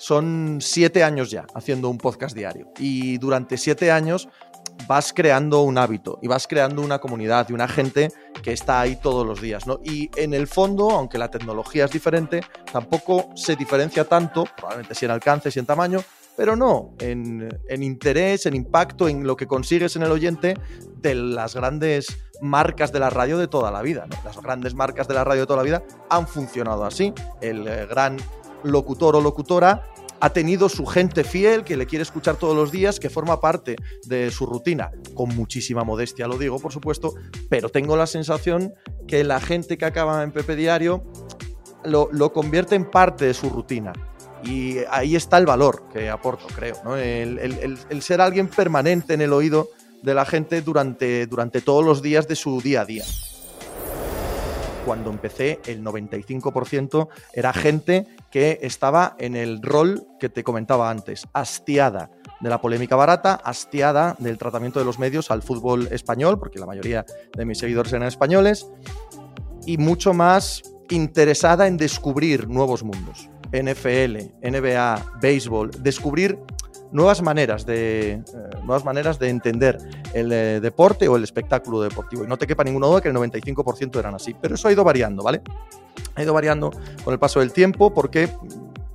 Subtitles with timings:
[0.00, 2.72] son siete años ya haciendo un podcast diario.
[2.78, 4.30] Y durante siete años
[4.88, 8.10] vas creando un hábito y vas creando una comunidad y una gente
[8.42, 9.78] que está ahí todos los días, ¿no?
[9.84, 12.40] Y en el fondo, aunque la tecnología es diferente,
[12.72, 16.02] tampoco se diferencia tanto, probablemente si en alcance, si en tamaño,
[16.34, 17.50] pero no en,
[17.82, 20.54] interés, en impacto, en lo que consigues en el oyente
[20.96, 22.06] de las grandes
[22.40, 24.06] marcas de la radio de toda la vida.
[24.24, 27.12] Las grandes marcas de la radio de toda la vida han funcionado así.
[27.42, 28.16] El eh, gran
[28.64, 29.86] locutor o locutora
[30.20, 33.76] ha tenido su gente fiel que le quiere escuchar todos los días, que forma parte
[34.04, 34.90] de su rutina.
[35.14, 37.14] Con muchísima modestia lo digo, por supuesto,
[37.48, 38.74] pero tengo la sensación
[39.08, 41.02] que la gente que acaba en Pepe Diario
[41.84, 43.92] lo, convierte en parte de su rutina.
[44.44, 46.96] Y ahí está el valor que aporto, creo.
[46.96, 49.68] El, ser alguien permanente en el oído
[50.02, 53.04] de la gente durante, durante todos los días de su día a día
[54.84, 61.26] cuando empecé, el 95% era gente que estaba en el rol que te comentaba antes,
[61.32, 66.58] hastiada de la polémica barata, hastiada del tratamiento de los medios al fútbol español, porque
[66.58, 67.04] la mayoría
[67.36, 68.70] de mis seguidores eran españoles,
[69.66, 73.28] y mucho más interesada en descubrir nuevos mundos.
[73.52, 76.38] NFL, NBA, béisbol, descubrir
[76.92, 78.22] nuevas maneras de, eh,
[78.64, 79.78] nuevas maneras de entender
[80.14, 82.24] el eh, deporte o el espectáculo deportivo.
[82.24, 84.34] Y no te quepa ninguna duda que el 95% eran así.
[84.40, 85.42] Pero eso ha ido variando, ¿vale?
[86.14, 86.70] Ha ido variando
[87.04, 88.30] con el paso del tiempo porque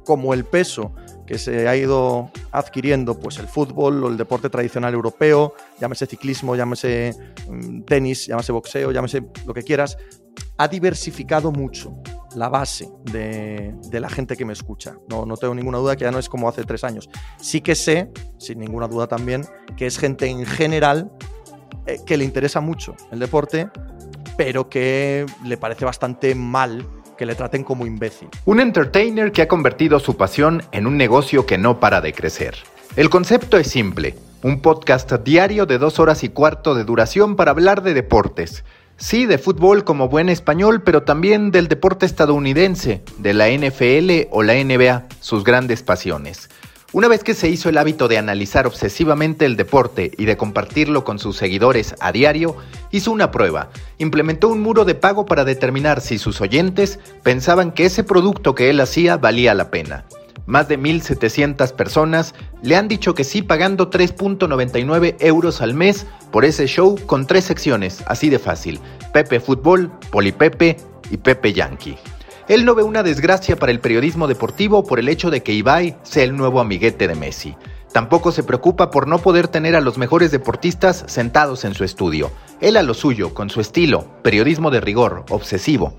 [0.06, 0.94] como el peso
[1.26, 6.56] que se ha ido adquiriendo pues el fútbol o el deporte tradicional europeo, llámese ciclismo,
[6.56, 7.16] llámese
[7.50, 9.98] mm, tenis, llámese boxeo, llámese lo que quieras,
[10.58, 11.98] ha diversificado mucho
[12.36, 14.96] la base de, la gente que me escucha.
[15.10, 17.10] No, no, tengo ninguna duda que ya no es como hace tres años.
[17.38, 19.46] Sí que sé, sin ninguna duda también,
[19.78, 21.12] que es gente en general
[21.86, 23.70] eh, que le interesa mucho el deporte,
[24.38, 26.86] pero que le parece bastante mal
[27.18, 28.28] que le traten como imbécil.
[28.46, 32.56] Un entertainer que ha convertido su pasión en un negocio que no para de crecer.
[32.98, 37.52] El concepto es simple, un podcast diario de dos horas y cuarto de duración para
[37.52, 38.64] hablar de deportes
[38.98, 44.42] Sí, de fútbol como buen español, pero también del deporte estadounidense, de la NFL o
[44.42, 46.50] la NBA, sus grandes pasiones.
[46.94, 51.04] Una vez que se hizo el hábito de analizar obsesivamente el deporte y de compartirlo
[51.04, 52.56] con sus seguidores a diario,
[52.90, 53.70] hizo una prueba.
[53.98, 58.70] Implementó un muro de pago para determinar si sus oyentes pensaban que ese producto que
[58.70, 60.06] él hacía valía la pena.
[60.46, 66.46] Más de 1.700 personas le han dicho que sí pagando 3.99 euros al mes por
[66.46, 68.80] ese show con tres secciones, así de fácil.
[69.12, 70.78] Pepe Fútbol, Polipepe
[71.10, 71.98] y Pepe Yankee.
[72.48, 75.98] Él no ve una desgracia para el periodismo deportivo por el hecho de que Ibai
[76.04, 77.56] sea el nuevo amiguete de Messi.
[77.92, 82.30] Tampoco se preocupa por no poder tener a los mejores deportistas sentados en su estudio.
[82.62, 85.96] Él a lo suyo, con su estilo, periodismo de rigor, obsesivo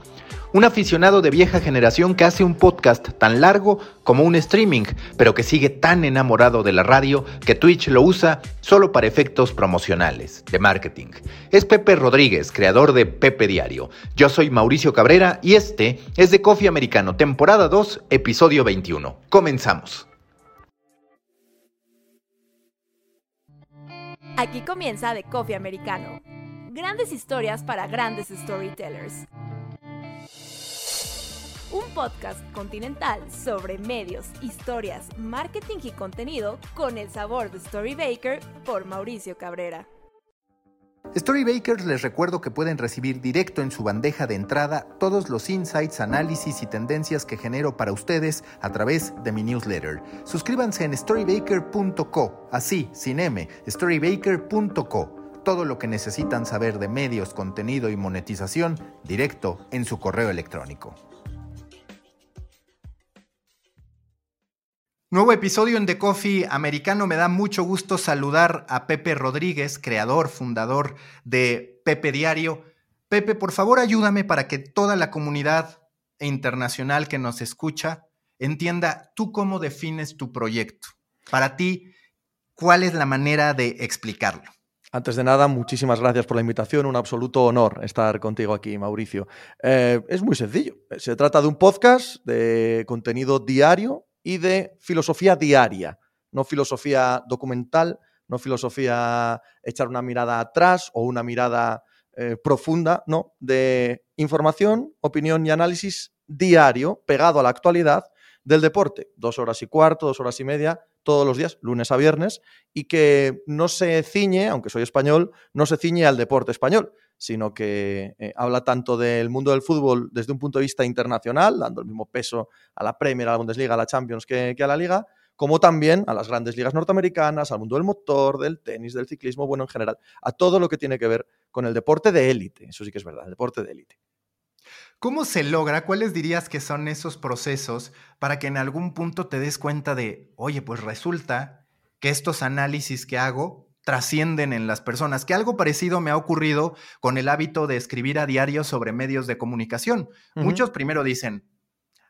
[0.57, 4.85] un aficionado de vieja generación que hace un podcast tan largo como un streaming,
[5.19, 9.53] pero que sigue tan enamorado de la radio que Twitch lo usa solo para efectos
[9.53, 11.09] promocionales, de marketing.
[11.51, 13.91] Es Pepe Rodríguez, creador de Pepe Diario.
[14.17, 19.15] Yo soy Mauricio Cabrera y este es de Coffee Americano, temporada 2, episodio 21.
[19.29, 20.09] Comenzamos.
[24.39, 26.23] Aquí comienza de Coffee Americano.
[26.71, 29.27] Grandes historias para grandes storytellers
[31.73, 38.85] un podcast continental sobre medios, historias, marketing y contenido con el sabor de Storybaker por
[38.85, 39.89] Mauricio Cabrera.
[41.17, 46.01] Storybakers les recuerdo que pueden recibir directo en su bandeja de entrada todos los insights,
[46.01, 50.03] análisis y tendencias que genero para ustedes a través de mi newsletter.
[50.25, 57.89] Suscríbanse en storybaker.co, así, sin M, storybaker.co todo lo que necesitan saber de medios, contenido
[57.89, 60.97] y monetización directo en su correo electrónico.
[65.17, 67.07] Nuevo episodio en The Coffee Americano.
[67.07, 72.65] Me da mucho gusto saludar a Pepe Rodríguez, creador, fundador de Pepe Diario.
[73.09, 75.81] Pepe, por favor, ayúdame para que toda la comunidad
[76.21, 78.03] internacional que nos escucha
[78.39, 80.89] entienda tú cómo defines tu proyecto.
[81.31, 81.95] Para ti,
[82.53, 84.51] ¿cuál es la manera de explicarlo?
[84.93, 86.85] Antes de nada, muchísimas gracias por la invitación.
[86.85, 89.27] Un absoluto honor estar contigo aquí, Mauricio.
[89.63, 90.75] Eh, es muy sencillo.
[90.99, 96.01] Se trata de un podcast de contenido diario y de filosofía diaria,
[96.33, 101.85] no filosofía documental, no filosofía echar una mirada atrás o una mirada
[102.17, 108.03] eh, profunda, no, de información, opinión y análisis diario pegado a la actualidad
[108.43, 111.97] del deporte, dos horas y cuarto, dos horas y media, todos los días, lunes a
[111.97, 112.43] viernes,
[112.75, 117.55] y que no se ciñe, aunque soy español, no se ciñe al deporte español, sino
[117.55, 121.81] que eh, habla tanto del mundo del fútbol desde un punto de vista internacional, dando
[121.81, 124.67] el mismo peso a la Premier, a la Bundesliga, a la Champions que, que a
[124.67, 125.07] la Liga,
[125.37, 129.47] como también a las grandes ligas norteamericanas, al mundo del motor, del tenis, del ciclismo,
[129.47, 132.65] bueno, en general, a todo lo que tiene que ver con el deporte de élite.
[132.65, 133.97] Eso sí que es verdad, el deporte de élite.
[134.99, 135.85] ¿Cómo se logra?
[135.85, 140.33] ¿Cuáles dirías que son esos procesos para que en algún punto te des cuenta de,
[140.37, 141.67] oye, pues resulta
[142.01, 146.75] que estos análisis que hago trascienden en las personas, que algo parecido me ha ocurrido
[147.01, 150.09] con el hábito de escribir a diario sobre medios de comunicación.
[150.35, 151.49] Muchos primero dicen,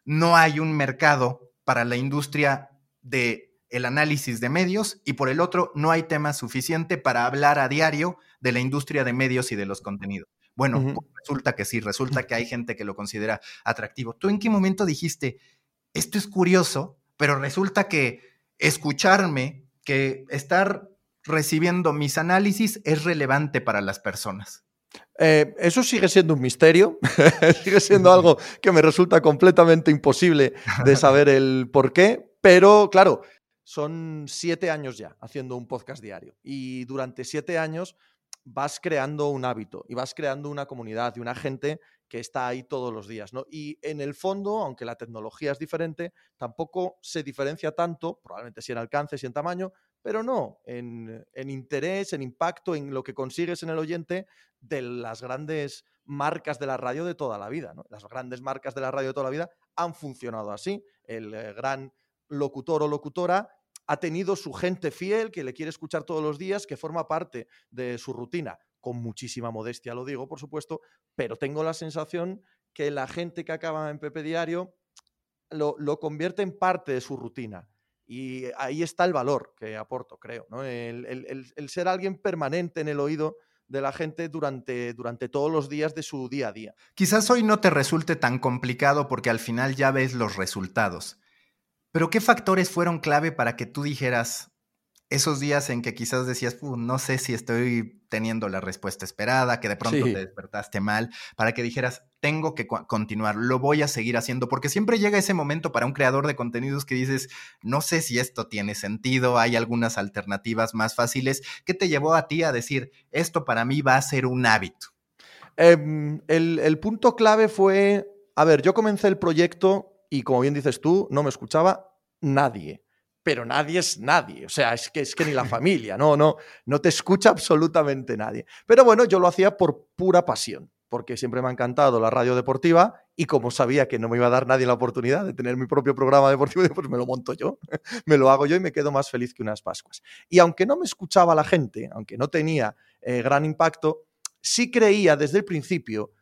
[0.04, 2.70] no hay un mercado para la industria
[3.02, 7.58] de el análisis de medios y por el otro no hay tema suficiente para hablar
[7.58, 10.28] a diario de la industria de medios y de los contenidos.
[10.56, 14.14] Bueno, pues resulta que sí, resulta que hay gente que lo considera atractivo.
[14.14, 15.38] ¿Tú en qué momento dijiste,
[15.92, 18.20] esto es curioso, pero resulta que
[18.58, 20.88] escucharme, que estar
[21.24, 24.64] recibiendo mis análisis es relevante para las personas?
[25.18, 26.98] Eh, eso sigue siendo un misterio,
[27.64, 30.54] sigue siendo algo que me resulta completamente imposible
[30.84, 33.22] de saber el por qué, pero claro,
[33.62, 37.96] son siete años ya haciendo un podcast diario y durante siete años
[38.48, 42.62] vas creando un hábito y vas creando una comunidad y una gente que está ahí
[42.62, 43.44] todos los días, ¿no?
[43.50, 48.70] Y en el fondo, aunque la tecnología es diferente, tampoco se diferencia tanto, probablemente sí
[48.70, 53.64] en alcance, sí en tamaño, pero no en, interés, en impacto, en lo que consigues
[53.64, 54.28] en el oyente
[54.60, 57.84] de las grandes marcas de la radio de toda la vida, ¿no?
[57.90, 60.84] Las grandes marcas de la radio de toda la vida han funcionado así.
[61.02, 61.92] El eh, gran
[62.28, 63.48] locutor o locutora
[63.86, 67.46] ha tenido su gente fiel que le quiere escuchar todos los días, que forma parte
[67.70, 68.58] de su rutina.
[68.80, 70.80] Con muchísima modestia lo digo, por supuesto,
[71.14, 72.42] pero tengo la sensación
[72.72, 74.74] que la gente que acaba en Pepe Diario
[75.50, 77.68] lo, convierte en parte de su rutina.
[78.06, 80.46] Y ahí está el valor que aporto, creo.
[80.62, 83.36] El, ser alguien permanente en el oído
[83.66, 86.74] de la gente durante, durante todos los días de su día a día.
[86.94, 91.18] Quizás hoy no te resulte tan complicado porque al final ya ves los resultados.
[91.96, 94.50] Pero ¿qué factores fueron clave para que tú dijeras
[95.08, 99.70] esos días en que quizás decías, no sé si estoy teniendo la respuesta esperada, que
[99.70, 104.18] de pronto te despertaste mal, para que dijeras, tengo que continuar, lo voy a seguir
[104.18, 107.30] haciendo, porque siempre llega ese momento para un creador de contenidos que dices,
[107.62, 111.40] no sé si esto tiene sentido, hay algunas alternativas más fáciles.
[111.64, 114.88] ¿Qué te llevó a ti a decir, esto para mí va a ser un hábito?
[115.56, 120.54] Em, el, el punto clave fue, a ver, yo comencé el proyecto y como bien
[120.54, 121.85] dices tú, no me escuchaba
[122.20, 122.82] nadie.
[123.22, 126.36] Pero nadie es nadie, o sea, es que, es que ni la familia, no, no,
[126.66, 128.46] no te escucha absolutamente nadie.
[128.66, 132.36] Pero bueno, yo lo hacía por pura pasión, porque siempre me ha encantado la radio
[132.36, 135.56] deportiva y como sabía que no me iba a dar nadie la oportunidad de tener
[135.56, 137.58] mi propio programa deportivo, pues me lo monto yo,
[138.06, 140.02] me lo hago yo y me quedo más feliz que unas Pascuas.
[140.28, 144.04] Y aunque no me escuchaba la gente, aunque no tenía eh, gran impacto,
[144.40, 146.12] sí creía desde el principio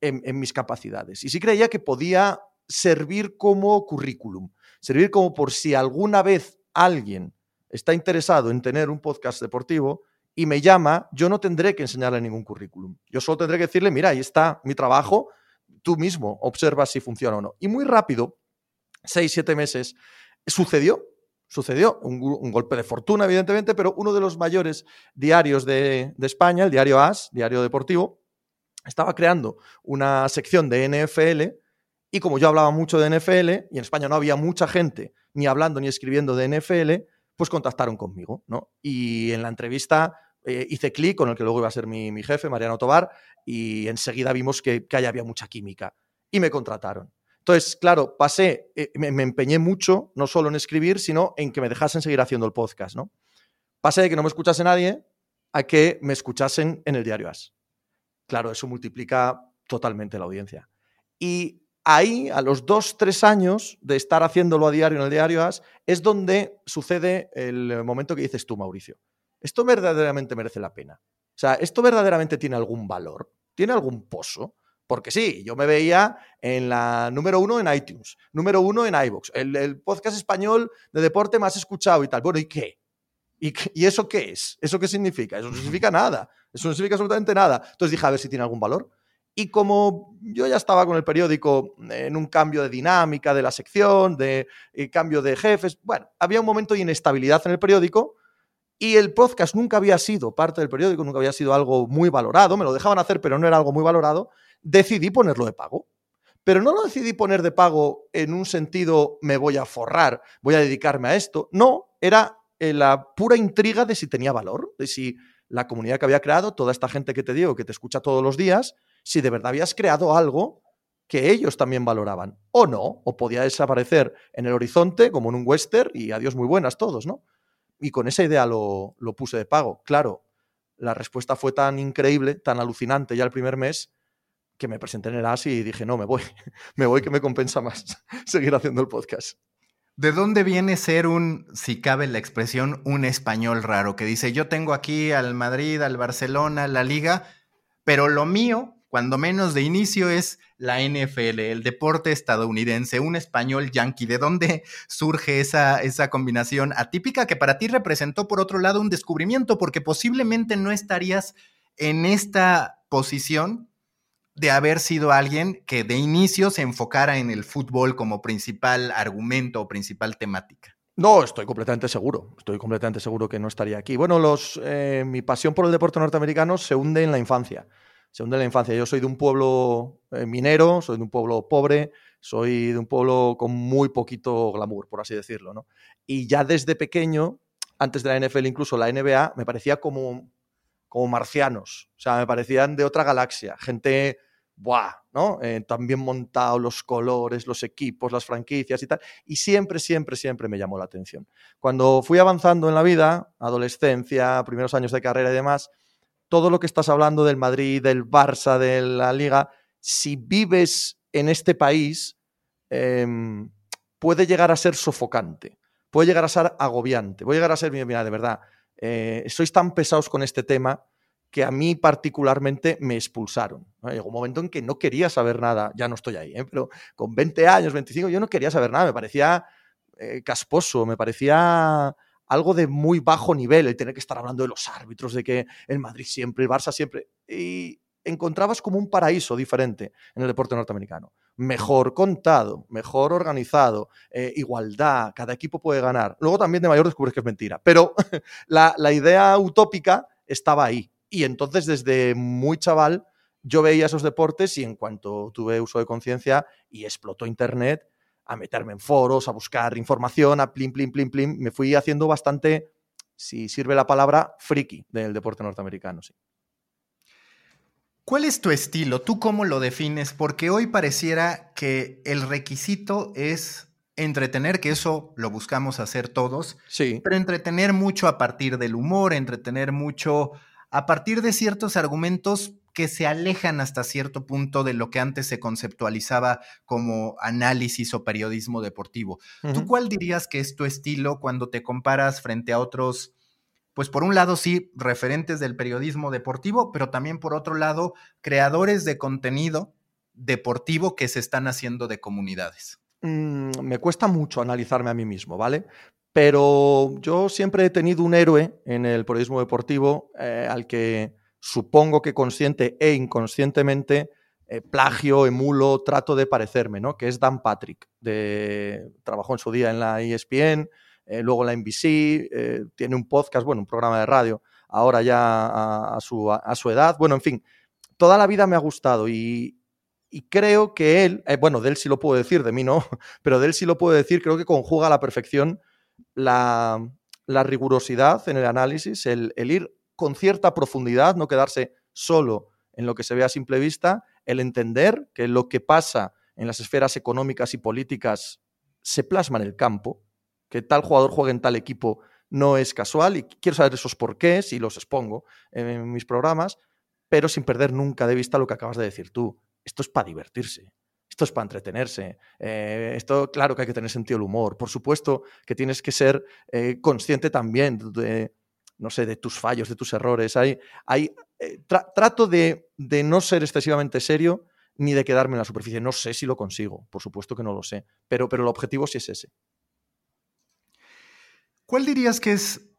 [0.00, 4.50] en, en, mis capacidades y sí creía que podía servir como currículum,
[4.84, 7.32] servir como por si alguna vez alguien
[7.70, 10.02] está interesado en tener un podcast deportivo
[10.34, 12.94] y me llama, yo no tendré que enseñarle ningún currículum.
[13.08, 15.30] Yo solo tendré que decirle, mira, ahí está mi trabajo,
[15.82, 17.54] tú mismo observas si funciona o no.
[17.60, 18.36] Y muy rápido,
[19.02, 19.94] seis, siete meses,
[20.46, 21.02] sucedió.
[21.46, 24.84] Sucedió un, golpe de fortuna, evidentemente, pero uno de los mayores
[25.14, 28.20] diarios de, de España, el diario AS, diario deportivo,
[28.84, 31.63] estaba creando una sección de NFL
[32.14, 35.48] y como yo hablaba mucho de NFL y en España no había mucha gente ni
[35.48, 38.70] hablando ni escribiendo de NFL, pues contactaron conmigo, ¿no?
[38.80, 42.22] Y en la entrevista eh, hice clic con el que luego iba a ser mi,
[42.22, 43.10] jefe, Mariano Tobar,
[43.44, 45.96] y enseguida vimos que, que ahí había mucha química
[46.30, 47.12] y me contrataron.
[47.40, 51.60] Entonces, claro, pasé, eh, me, me, empeñé mucho, no solo en escribir, sino en que
[51.60, 53.10] me dejasen seguir haciendo el podcast, ¿no?
[53.80, 55.04] Pasé de que no me escuchase nadie
[55.52, 57.54] a que me escuchasen en el diario As.
[58.28, 60.70] Claro, eso multiplica totalmente la audiencia.
[61.18, 65.42] Y ahí, a los dos, tres años de estar haciéndolo a diario en el diario
[65.44, 68.96] AS, es donde sucede el momento que dices tú, Mauricio.
[69.40, 71.00] ¿Esto verdaderamente merece la pena?
[71.02, 73.30] O sea, ¿esto verdaderamente tiene algún valor?
[73.54, 74.56] ¿Tiene algún pozo?
[74.86, 79.30] Porque sí, yo me veía en la número uno en iTunes, número uno en iVoox,
[79.34, 82.22] el, podcast español de deporte más escuchado y tal.
[82.22, 82.78] Bueno, ¿y qué?
[83.38, 84.58] ¿Y, ¿Y eso qué es?
[84.60, 85.38] ¿Eso qué significa?
[85.38, 86.28] Eso no significa nada.
[86.52, 87.62] Eso no significa absolutamente nada.
[87.72, 88.90] Entonces dije, a ver si tiene algún valor.
[89.34, 93.50] Y como yo ya estaba con el periódico en un cambio de dinámica de la
[93.50, 98.14] sección, de eh, cambio de jefes, bueno, había un momento de inestabilidad en el periódico
[98.78, 102.56] y el podcast nunca había sido parte del periódico, nunca había sido algo muy valorado,
[102.56, 104.30] me lo dejaban hacer, pero no era algo muy valorado,
[104.62, 105.88] decidí ponerlo de pago.
[106.44, 110.54] pero no lo decidí poner de pago en un sentido me voy a forrar, voy
[110.54, 111.48] a dedicarme a esto.
[111.52, 115.16] No, era eh, la pura intriga de si tenía valor, de si
[115.48, 118.22] la comunidad que había creado, toda esta gente que te digo, que te escucha todos
[118.22, 120.62] los días, si de verdad habías creado algo
[121.06, 122.36] que ellos también valoraban.
[122.50, 126.48] O no, o podía desaparecer en el horizonte como en un western y adiós muy
[126.48, 127.22] buenas todos, ¿no?
[127.78, 129.82] Y con esa idea lo, lo puse de pago.
[129.84, 130.24] Claro,
[130.76, 133.92] la respuesta fue tan increíble, tan alucinante ya el primer mes,
[134.58, 136.22] que me presenté en el ASI y dije, no, me voy,
[136.76, 137.84] me voy que me compensa más
[138.26, 139.38] seguir haciendo el podcast.
[139.96, 144.48] ¿De dónde viene ser un, si cabe la expresión, un español raro que dice, yo
[144.48, 147.28] tengo aquí al Madrid, al Barcelona, la liga,
[147.84, 153.72] pero lo mío, cuando menos de inicio, es la NFL, el deporte estadounidense, un español
[153.72, 154.06] yankee?
[154.06, 158.90] ¿De dónde surge esa, esa combinación atípica que para ti representó, por otro lado, un
[158.90, 159.58] descubrimiento?
[159.58, 161.34] Porque posiblemente no estarías
[161.76, 163.68] en esta posición
[164.36, 169.60] de haber sido alguien que de inicio se enfocara en el fútbol como principal argumento
[169.60, 170.76] o principal temática.
[170.94, 172.36] No, estoy completamente seguro.
[172.38, 173.96] Estoy completamente seguro que no estaría aquí.
[173.96, 177.66] Bueno, eh, mi pasión por el deporte norteamericano se hunde en la infancia.
[178.14, 178.72] Se hunde en la infancia.
[178.76, 181.90] Yo soy de un pueblo eh, minero, soy de un pueblo pobre,
[182.20, 185.52] soy de un pueblo con muy poquito glamour, por así decirlo.
[185.52, 185.66] ¿no?
[186.06, 187.40] Y ya desde pequeño,
[187.76, 190.30] antes de la NFL, incluso la NBA, me parecía como,
[190.88, 191.90] como marcianos.
[191.96, 193.56] O sea, me parecían de otra galaxia.
[193.58, 194.18] Gente
[194.54, 194.92] ¡buah!
[195.12, 195.40] ¿no?
[195.42, 199.00] Eh, también montado los colores, los equipos, las franquicias y tal.
[199.26, 201.26] Y siempre, siempre, siempre me llamó la atención.
[201.58, 205.72] Cuando fui avanzando en la vida, adolescencia, primeros años de carrera y demás,
[206.34, 211.28] todo lo que estás hablando del Madrid, del Barça, de la Liga, si vives en
[211.28, 212.18] este país,
[212.70, 213.52] em,
[214.00, 215.60] puede llegar a ser sofocante,
[215.92, 218.40] puede llegar a ser agobiante, puede llegar a ser, mira, de verdad,
[218.76, 220.84] eh, sois tan pesados con este tema
[221.30, 223.64] que a mí particularmente me expulsaron.
[223.84, 226.44] Llegó un momento en que no quería saber nada, ya no estoy ahí, ¿eh?
[226.50, 229.46] pero con 20 años, 25, yo no quería saber nada, me parecía
[230.00, 231.94] eh, casposo, me parecía
[232.26, 235.46] algo de muy bajo nivel el tener que estar hablando de los árbitros, de que
[235.68, 237.08] el Madrid siempre, el Barça siempre.
[237.28, 241.12] Y encontrabas como un paraíso diferente en el deporte norteamericano.
[241.36, 246.16] Mejor contado, mejor organizado, eh, igualdad, cada equipo puede ganar.
[246.20, 247.94] Luego también de mayor descubres que es mentira, pero
[248.46, 253.06] la, la idea utópica estaba ahí y entonces desde muy chaval
[253.42, 257.88] yo veía esos deportes y en cuanto tuve uso de conciencia y explotó Internet,
[258.26, 262.06] a meterme en foros, a buscar información, a plim, plim, plim, plim, me fui haciendo
[262.06, 262.72] bastante,
[263.16, 266.14] si sirve la palabra, friki del deporte norteamericano, sí.
[268.04, 269.00] ¿Cuál es tu estilo?
[269.00, 270.12] ¿Tú cómo lo defines?
[270.12, 277.00] Porque hoy pareciera que el requisito es entretener, que eso lo buscamos hacer todos, sí.
[277.02, 280.32] pero entretener mucho a partir del humor, entretener mucho
[280.70, 285.26] a partir de ciertos argumentos que se alejan hasta cierto punto de lo que antes
[285.26, 289.20] se conceptualizaba como análisis o periodismo deportivo.
[289.54, 293.14] ¿Tú cuál dirías que es tu estilo cuando te comparas frente a otros,
[293.74, 298.84] pues por un lado sí, referentes del periodismo deportivo, pero también por otro lado, creadores
[298.84, 299.72] de contenido
[300.12, 302.80] deportivo que se están haciendo de comunidades?
[303.02, 305.66] Mm, me cuesta mucho analizarme a mí mismo, ¿vale?
[306.12, 311.14] Pero yo siempre he tenido un héroe en el periodismo deportivo eh, al que
[311.46, 314.08] supongo que consciente e inconscientemente
[314.46, 316.96] eh, plagio, emulo, trato de parecerme, ¿no?
[316.96, 317.86] Que es Dan Patrick.
[318.00, 320.70] De, trabajó en su día en la ESPN,
[321.04, 325.94] eh, luego en la NBC, tiene un podcast, bueno, un programa de radio, ahora ya
[325.94, 326.96] a, su, a, su, edad.
[326.98, 327.44] Bueno, en fin,
[327.98, 329.58] toda la vida me ha gustado y,
[330.08, 332.86] y creo que él, bueno, de él sí lo puedo decir, de mí no,
[333.22, 335.60] pero de él sí lo puedo decir, creo que conjuga a la perfección
[336.14, 336.78] la,
[337.26, 343.04] rigurosidad en el análisis, el, ir con cierta profundidad, no quedarse solo en lo que
[343.04, 347.54] se ve a simple vista, el entender que lo que pasa en las esferas económicas
[347.54, 348.40] y políticas
[348.82, 350.02] se plasma en el campo,
[350.48, 354.52] que tal jugador juegue en tal equipo no es casual y quiero saber esos porqués
[354.52, 356.58] y los expongo en mis programas,
[357.08, 359.38] pero sin perder nunca de vista lo que acabas de decir tú.
[359.64, 360.72] Esto es para divertirse
[361.14, 362.18] esto es para entretenerse.
[362.40, 364.56] Eh, esto, claro que hay que tener sentido del humor.
[364.56, 368.34] Por supuesto que tienes que ser eh, consciente también de,
[368.78, 370.36] no sé, de tus fallos, de tus errores.
[370.36, 375.44] Hay, hay, eh, trato de, de, no ser excesivamente serio ni de quedarme en la
[375.44, 375.80] superficie.
[375.80, 378.86] No sé si lo consigo, por supuesto que no lo sé, pero, pero el objetivo
[378.86, 379.32] sí es ese.
[381.66, 382.73] ¿Cuál dirías que es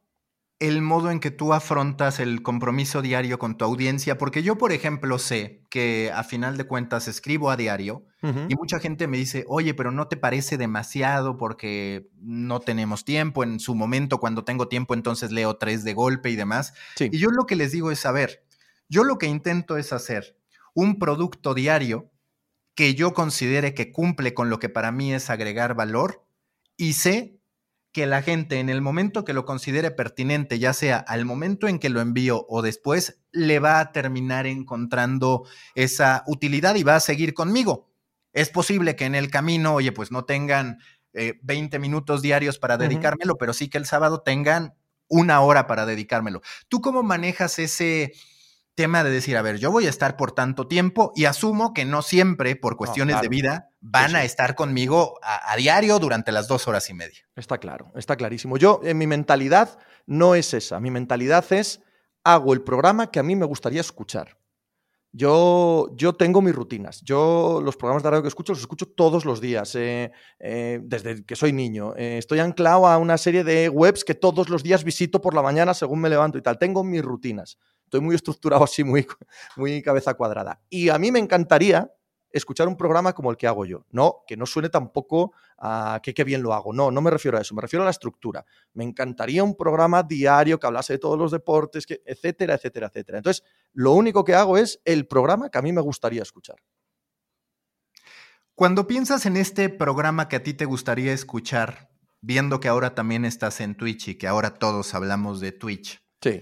[0.59, 4.71] el modo en que tú afrontas el compromiso diario con tu audiencia, porque yo, por
[4.71, 8.05] ejemplo, sé que a final de cuentas escribo a diario
[8.49, 13.43] y mucha gente me dice, oye, pero no te parece demasiado porque no tenemos tiempo,
[13.43, 16.73] en su momento cuando tengo tiempo entonces leo tres de golpe y demás.
[16.99, 18.43] Y yo lo que les digo es, a ver,
[18.89, 20.39] yo lo que intento es hacer
[20.73, 22.11] un producto diario
[22.73, 26.25] que yo considere que cumple con lo que para mí es agregar valor
[26.77, 27.34] y sé
[27.95, 31.79] que la gente en el momento que lo considere pertinente, ya sea al momento en
[31.79, 36.99] que lo envío o después, le va a terminar encontrando esa utilidad y va a
[36.99, 37.89] seguir conmigo.
[38.33, 40.79] Es posible que en el camino, oye, pues no tengan
[41.13, 44.73] 20 eh, minutos diarios para dedicármelo, pero sí que el sábado tengan
[45.07, 46.41] una hora para dedicármelo.
[46.67, 48.11] ¿Tú cómo manejas ese
[48.75, 51.85] tema de decir, a ver, yo voy a estar por tanto tiempo y asumo que
[51.85, 56.67] no siempre, por cuestiones de vida, van a estar conmigo a, diario durante las dos
[56.67, 57.21] horas y media?
[57.35, 58.57] Está claro, está clarísimo.
[58.57, 60.79] Yo, en mi mentalidad, no es esa.
[60.79, 61.81] Mi mentalidad es,
[62.23, 64.37] hago el programa que a mí me gustaría escuchar.
[65.17, 67.01] Yo, yo, tengo mis rutinas.
[67.01, 71.23] Yo los programas de radio que escucho los escucho todos los días, eh, eh, desde
[71.23, 71.93] que soy niño.
[71.95, 75.41] Eh, estoy anclado a una serie de webs que todos los días visito por la
[75.41, 76.59] mañana según me levanto y tal.
[76.59, 77.57] Tengo mis rutinas.
[77.95, 79.07] Estoy muy estructurado así, muy,
[79.55, 80.59] muy cabeza cuadrada.
[80.69, 81.89] Y a mí me encantaría
[82.29, 83.85] escuchar un programa como el que hago yo.
[83.89, 86.73] No, que no suene tampoco a que qué bien lo hago.
[86.73, 88.45] No, no me refiero a eso, me refiero a la estructura.
[88.73, 93.19] Me encantaría un programa diario que hablase de todos los deportes, que, etcétera, etcétera, etcétera.
[93.19, 96.57] Entonces, lo único que hago es el programa que a mí me gustaría escuchar.
[98.55, 103.23] Cuando piensas en este programa que a ti te gustaría escuchar, viendo que ahora también
[103.23, 106.01] estás en Twitch y que ahora todos hablamos de Twitch.
[106.21, 106.41] Sí.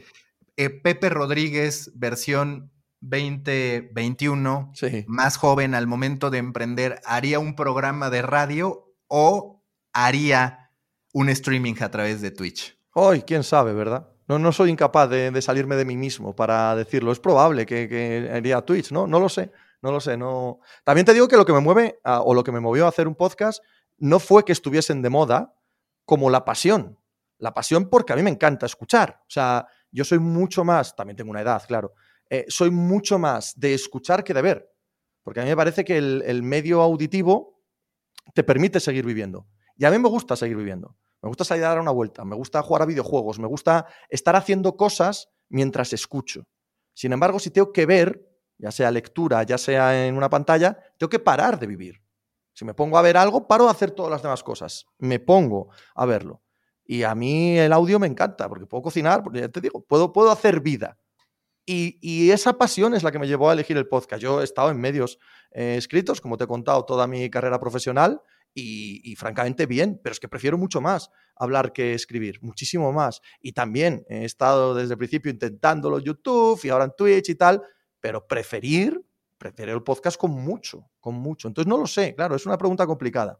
[0.55, 4.71] Eh, Pepe Rodríguez, versión 2021,
[5.07, 10.71] más joven al momento de emprender, ¿haría un programa de radio o haría
[11.11, 12.77] un streaming a través de Twitch?
[12.93, 14.09] Hoy, quién sabe, ¿verdad?
[14.27, 17.11] No, no soy incapaz de, salirme de mí mismo para decirlo.
[17.11, 19.07] Es probable que, haría Twitch, ¿no?
[19.07, 20.15] No lo sé, no lo sé.
[20.15, 20.59] No...
[20.83, 23.07] También te digo que lo que me mueve o lo que me movió a hacer
[23.07, 23.63] un podcast
[23.97, 25.55] no fue que estuviesen de moda
[26.05, 26.99] como la pasión.
[27.37, 29.19] La pasión porque a mí me encanta escuchar.
[29.23, 31.93] O sea, yo soy mucho más, también tengo una edad, claro,
[32.29, 34.69] eh, soy mucho más de escuchar que de ver.
[35.23, 37.63] Porque a mí me parece que el, medio auditivo
[38.33, 39.47] te permite seguir viviendo.
[39.77, 40.97] Y a mí me gusta seguir viviendo.
[41.21, 44.35] Me gusta salir a dar una vuelta, me gusta jugar a videojuegos, me gusta estar
[44.35, 46.43] haciendo cosas mientras escucho.
[46.93, 51.09] Sin embargo, si tengo que ver, ya sea lectura, ya sea en una pantalla, tengo
[51.09, 52.03] que parar de vivir.
[52.53, 54.85] Si me pongo a ver algo, paro de hacer todas las demás cosas.
[54.97, 56.42] Me pongo a verlo.
[56.85, 60.11] Y a mí el audio me encanta, porque puedo cocinar, porque ya te digo, puedo,
[60.11, 60.97] puedo hacer vida.
[61.65, 64.21] Y, esa pasión es la que me llevó a elegir el podcast.
[64.21, 65.17] Yo he estado en medios
[65.51, 68.21] eh, escritos, como te he contado, toda mi carrera profesional
[68.53, 73.21] y, francamente bien, pero es que prefiero mucho más hablar que escribir, muchísimo más.
[73.41, 77.35] Y también he estado desde el principio intentándolo en YouTube y ahora en Twitch y
[77.35, 77.63] tal,
[77.99, 79.01] pero preferir,
[79.37, 81.47] prefiero el podcast con mucho, con mucho.
[81.47, 83.39] Entonces no lo sé, claro, es una pregunta complicada.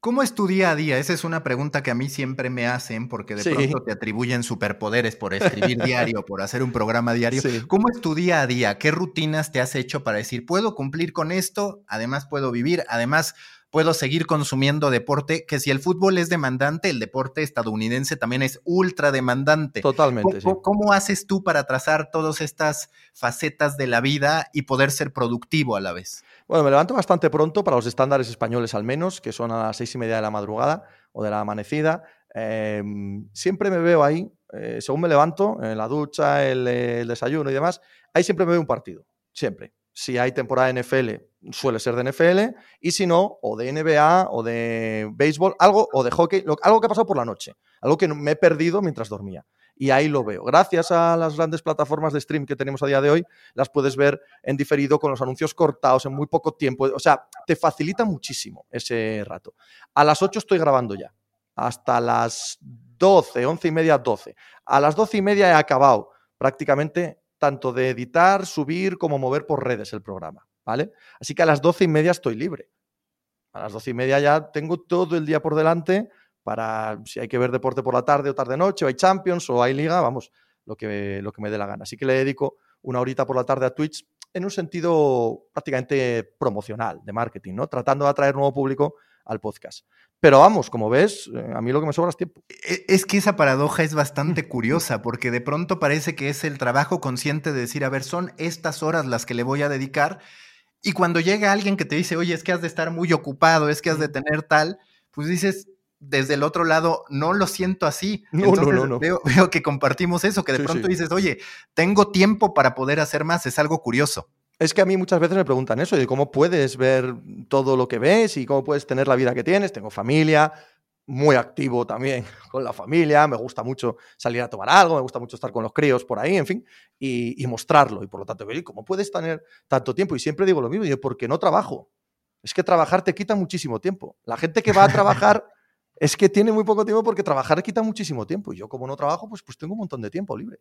[0.00, 0.98] ¿Cómo es tu día a día?
[0.98, 4.44] Esa es una pregunta que a mí siempre me hacen porque de pronto te atribuyen
[4.44, 7.42] superpoderes por escribir diario, por hacer un programa diario.
[7.66, 8.78] ¿Cómo es tu día a día?
[8.78, 13.34] ¿Qué rutinas te has hecho para decir, puedo cumplir con esto, además puedo vivir, además
[13.70, 18.60] puedo seguir consumiendo deporte, que si el fútbol es demandante, el deporte estadounidense también es
[18.64, 19.80] ultra demandante.
[19.80, 20.40] Totalmente.
[20.42, 25.12] ¿Cómo, ¿Cómo, haces tú para trazar todas estas facetas de la vida y poder ser
[25.12, 26.24] productivo a la vez?
[26.46, 29.76] Bueno, me levanto bastante pronto para los estándares españoles al menos, que son a las
[29.76, 32.04] seis y media de la madrugada o de la amanecida.
[32.34, 37.50] Em, siempre me veo ahí, eh, según me levanto, en la ducha, el, el desayuno
[37.50, 37.80] y demás,
[38.14, 42.04] ahí siempre me veo un partido, siempre si hay temporada de NFL, suele ser de
[42.08, 46.80] NFL, y si no, o de NBA, o de béisbol, algo, o de hockey, algo
[46.80, 49.44] que ha pasado por la noche, algo que me he perdido mientras dormía.
[49.74, 50.44] Y ahí lo veo.
[50.44, 53.96] Gracias a las grandes plataformas de stream que tenemos a día de hoy, las puedes
[53.96, 56.84] ver en diferido con los anuncios cortados en muy poco tiempo.
[56.94, 59.54] O sea, te facilita muchísimo ese rato.
[59.94, 61.12] A las 8 estoy grabando ya.
[61.56, 64.36] Hasta las 12, 11 y media, 12.
[64.64, 69.64] A las 12 y media he acabado prácticamente tanto de editar, subir como mover por
[69.64, 70.92] redes el programa, ¿vale?
[71.20, 72.70] Así que a las doce y media estoy libre.
[73.52, 76.10] A las doce y media ya tengo todo el día por delante
[76.42, 79.62] para si hay que ver deporte por la tarde o tarde-noche, o hay Champions o
[79.62, 80.30] hay Liga, vamos,
[80.64, 81.82] lo que, lo que me dé la gana.
[81.82, 86.24] Así que le dedico una horita por la tarde a Twitch en un sentido prácticamente
[86.38, 87.66] promocional, de marketing, ¿no?
[87.66, 89.86] Tratando de atraer nuevo público al podcast.
[90.20, 92.42] Pero vamos, como ves, eh, a mí lo que me sobra es tiempo.
[92.48, 96.58] E, es que esa paradoja es bastante curiosa, porque de pronto parece que es el
[96.58, 100.18] trabajo consciente de decir, a ver, son estas horas las que le voy a dedicar.
[100.82, 103.68] Y cuando llega alguien que te dice, oye, es que has de estar muy ocupado,
[103.68, 104.78] es que has de tener tal,
[105.12, 105.68] pues dices,
[106.00, 108.24] desde el otro lado, no lo siento así.
[108.32, 111.38] No, no, no, veo, veo, que compartimos eso, que de pronto dices, oye,
[111.74, 114.28] tengo tiempo para poder hacer más, es algo curioso.
[114.58, 117.14] Es que a mí muchas veces me preguntan eso, de cómo puedes ver
[117.48, 119.72] todo lo que ves y cómo puedes tener la vida que tienes.
[119.72, 120.52] Tengo familia,
[121.08, 125.18] muy activo también con la familia, me gusta mucho salir a tomar algo, me gusta
[125.18, 126.64] mucho estar con los críos por ahí, en fin,
[126.98, 128.02] y, mostrarlo.
[128.02, 130.14] Y por lo tanto, ¿cómo puedes tener tanto tiempo?
[130.14, 131.90] Y siempre digo lo mismo, porque no trabajo.
[132.42, 134.16] Es que trabajar te quita muchísimo tiempo.
[134.24, 135.44] La gente que va a trabajar
[135.96, 138.52] es que tiene muy poco tiempo porque trabajar quita muchísimo tiempo.
[138.52, 140.60] Y yo como no trabajo, pues, pues tengo un montón de tiempo libre.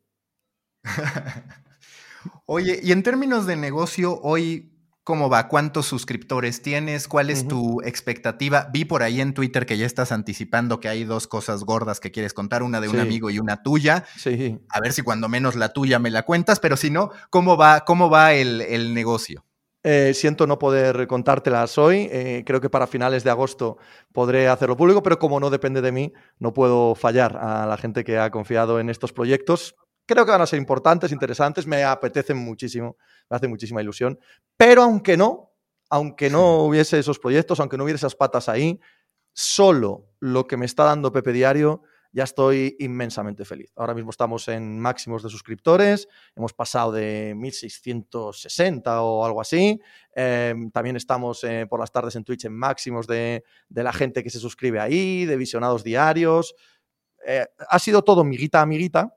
[2.46, 5.48] Oye, y en términos de negocio, hoy ¿Cómo va?
[5.48, 7.08] ¿Cuántos suscriptores tienes?
[7.08, 8.68] ¿Cuál es tu expectativa?
[8.74, 12.12] Vi por ahí en Twitter que ya estás anticipando que hay dos cosas gordas que
[12.12, 14.04] quieres contar, una de un amigo y una tuya.
[14.18, 14.60] Sí.
[14.68, 17.86] A ver si cuando menos la tuya me la cuentas, pero si no, ¿cómo va,
[17.86, 19.46] cómo va el, negocio?
[19.82, 22.10] Eh, siento no poder contártelas hoy.
[22.12, 23.78] Eh, creo que para finales de agosto
[24.12, 28.04] podré hacerlo público, pero como no depende de mí, no puedo fallar a la gente
[28.04, 29.78] que ha confiado en estos proyectos.
[30.08, 32.96] Creo que van a ser importantes, interesantes, me apetecen muchísimo,
[33.30, 34.18] me hace muchísima ilusión.
[34.56, 35.52] Pero aunque no,
[35.90, 38.80] aunque no hubiese esos proyectos, aunque no hubiese esas patas ahí,
[39.34, 43.72] solo lo que me está dando Pepe Diario, ya estoy inmensamente feliz.
[43.76, 49.80] Ahora mismo estamos en máximos de suscriptores, hemos pasado de 1660 o algo así.
[50.16, 54.30] Em, también estamos eh, por las tardes en Twitch en máximos de, la gente que
[54.30, 56.56] se suscribe ahí, de visionados diarios.
[57.26, 59.17] Eh, ha sido todo miguita a miguita,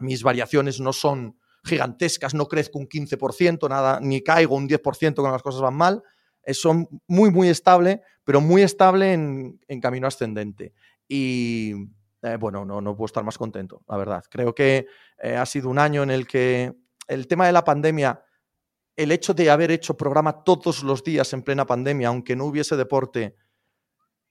[0.00, 5.32] mis variaciones no son gigantescas, no crezco un 15%, nada, ni caigo un 10% cuando
[5.32, 6.02] las cosas van mal.
[6.52, 10.72] Son muy, muy estable, pero muy estable en, camino ascendente.
[11.06, 11.74] Y
[12.22, 14.24] eh, bueno, no, no puedo estar más contento, la verdad.
[14.30, 14.86] Creo que
[15.22, 16.72] eh, ha sido un año en el que
[17.06, 18.22] el tema de la pandemia,
[18.96, 22.76] el hecho de haber hecho programa todos los días en plena pandemia, aunque no hubiese
[22.76, 23.36] deporte,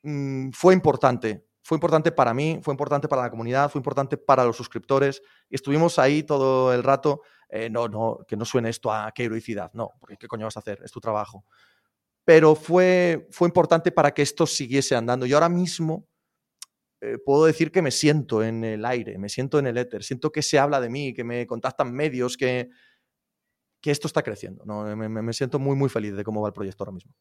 [0.03, 4.45] mm, fue importante fue importante para mí, fue importante para la comunidad, fue importante para
[4.45, 5.21] los suscriptores.
[5.49, 7.21] Estuvimos ahí todo el rato.
[7.49, 10.55] Eh, no, no, que no suene esto a qué heroicidad, no, porque ¿qué coño vas
[10.55, 10.79] a hacer?
[10.83, 11.45] Es tu trabajo.
[12.23, 15.25] Pero fue, fue importante para que esto siguiese andando.
[15.25, 16.07] Y ahora mismo
[17.01, 20.31] eh, puedo decir que me siento en el aire, me siento en el éter, siento
[20.31, 22.69] que se habla de mí, que me contactan medios, que,
[23.81, 24.63] que esto está creciendo.
[24.65, 24.95] ¿no?
[24.95, 27.13] me, me siento muy, muy feliz de cómo va el proyecto ahora mismo.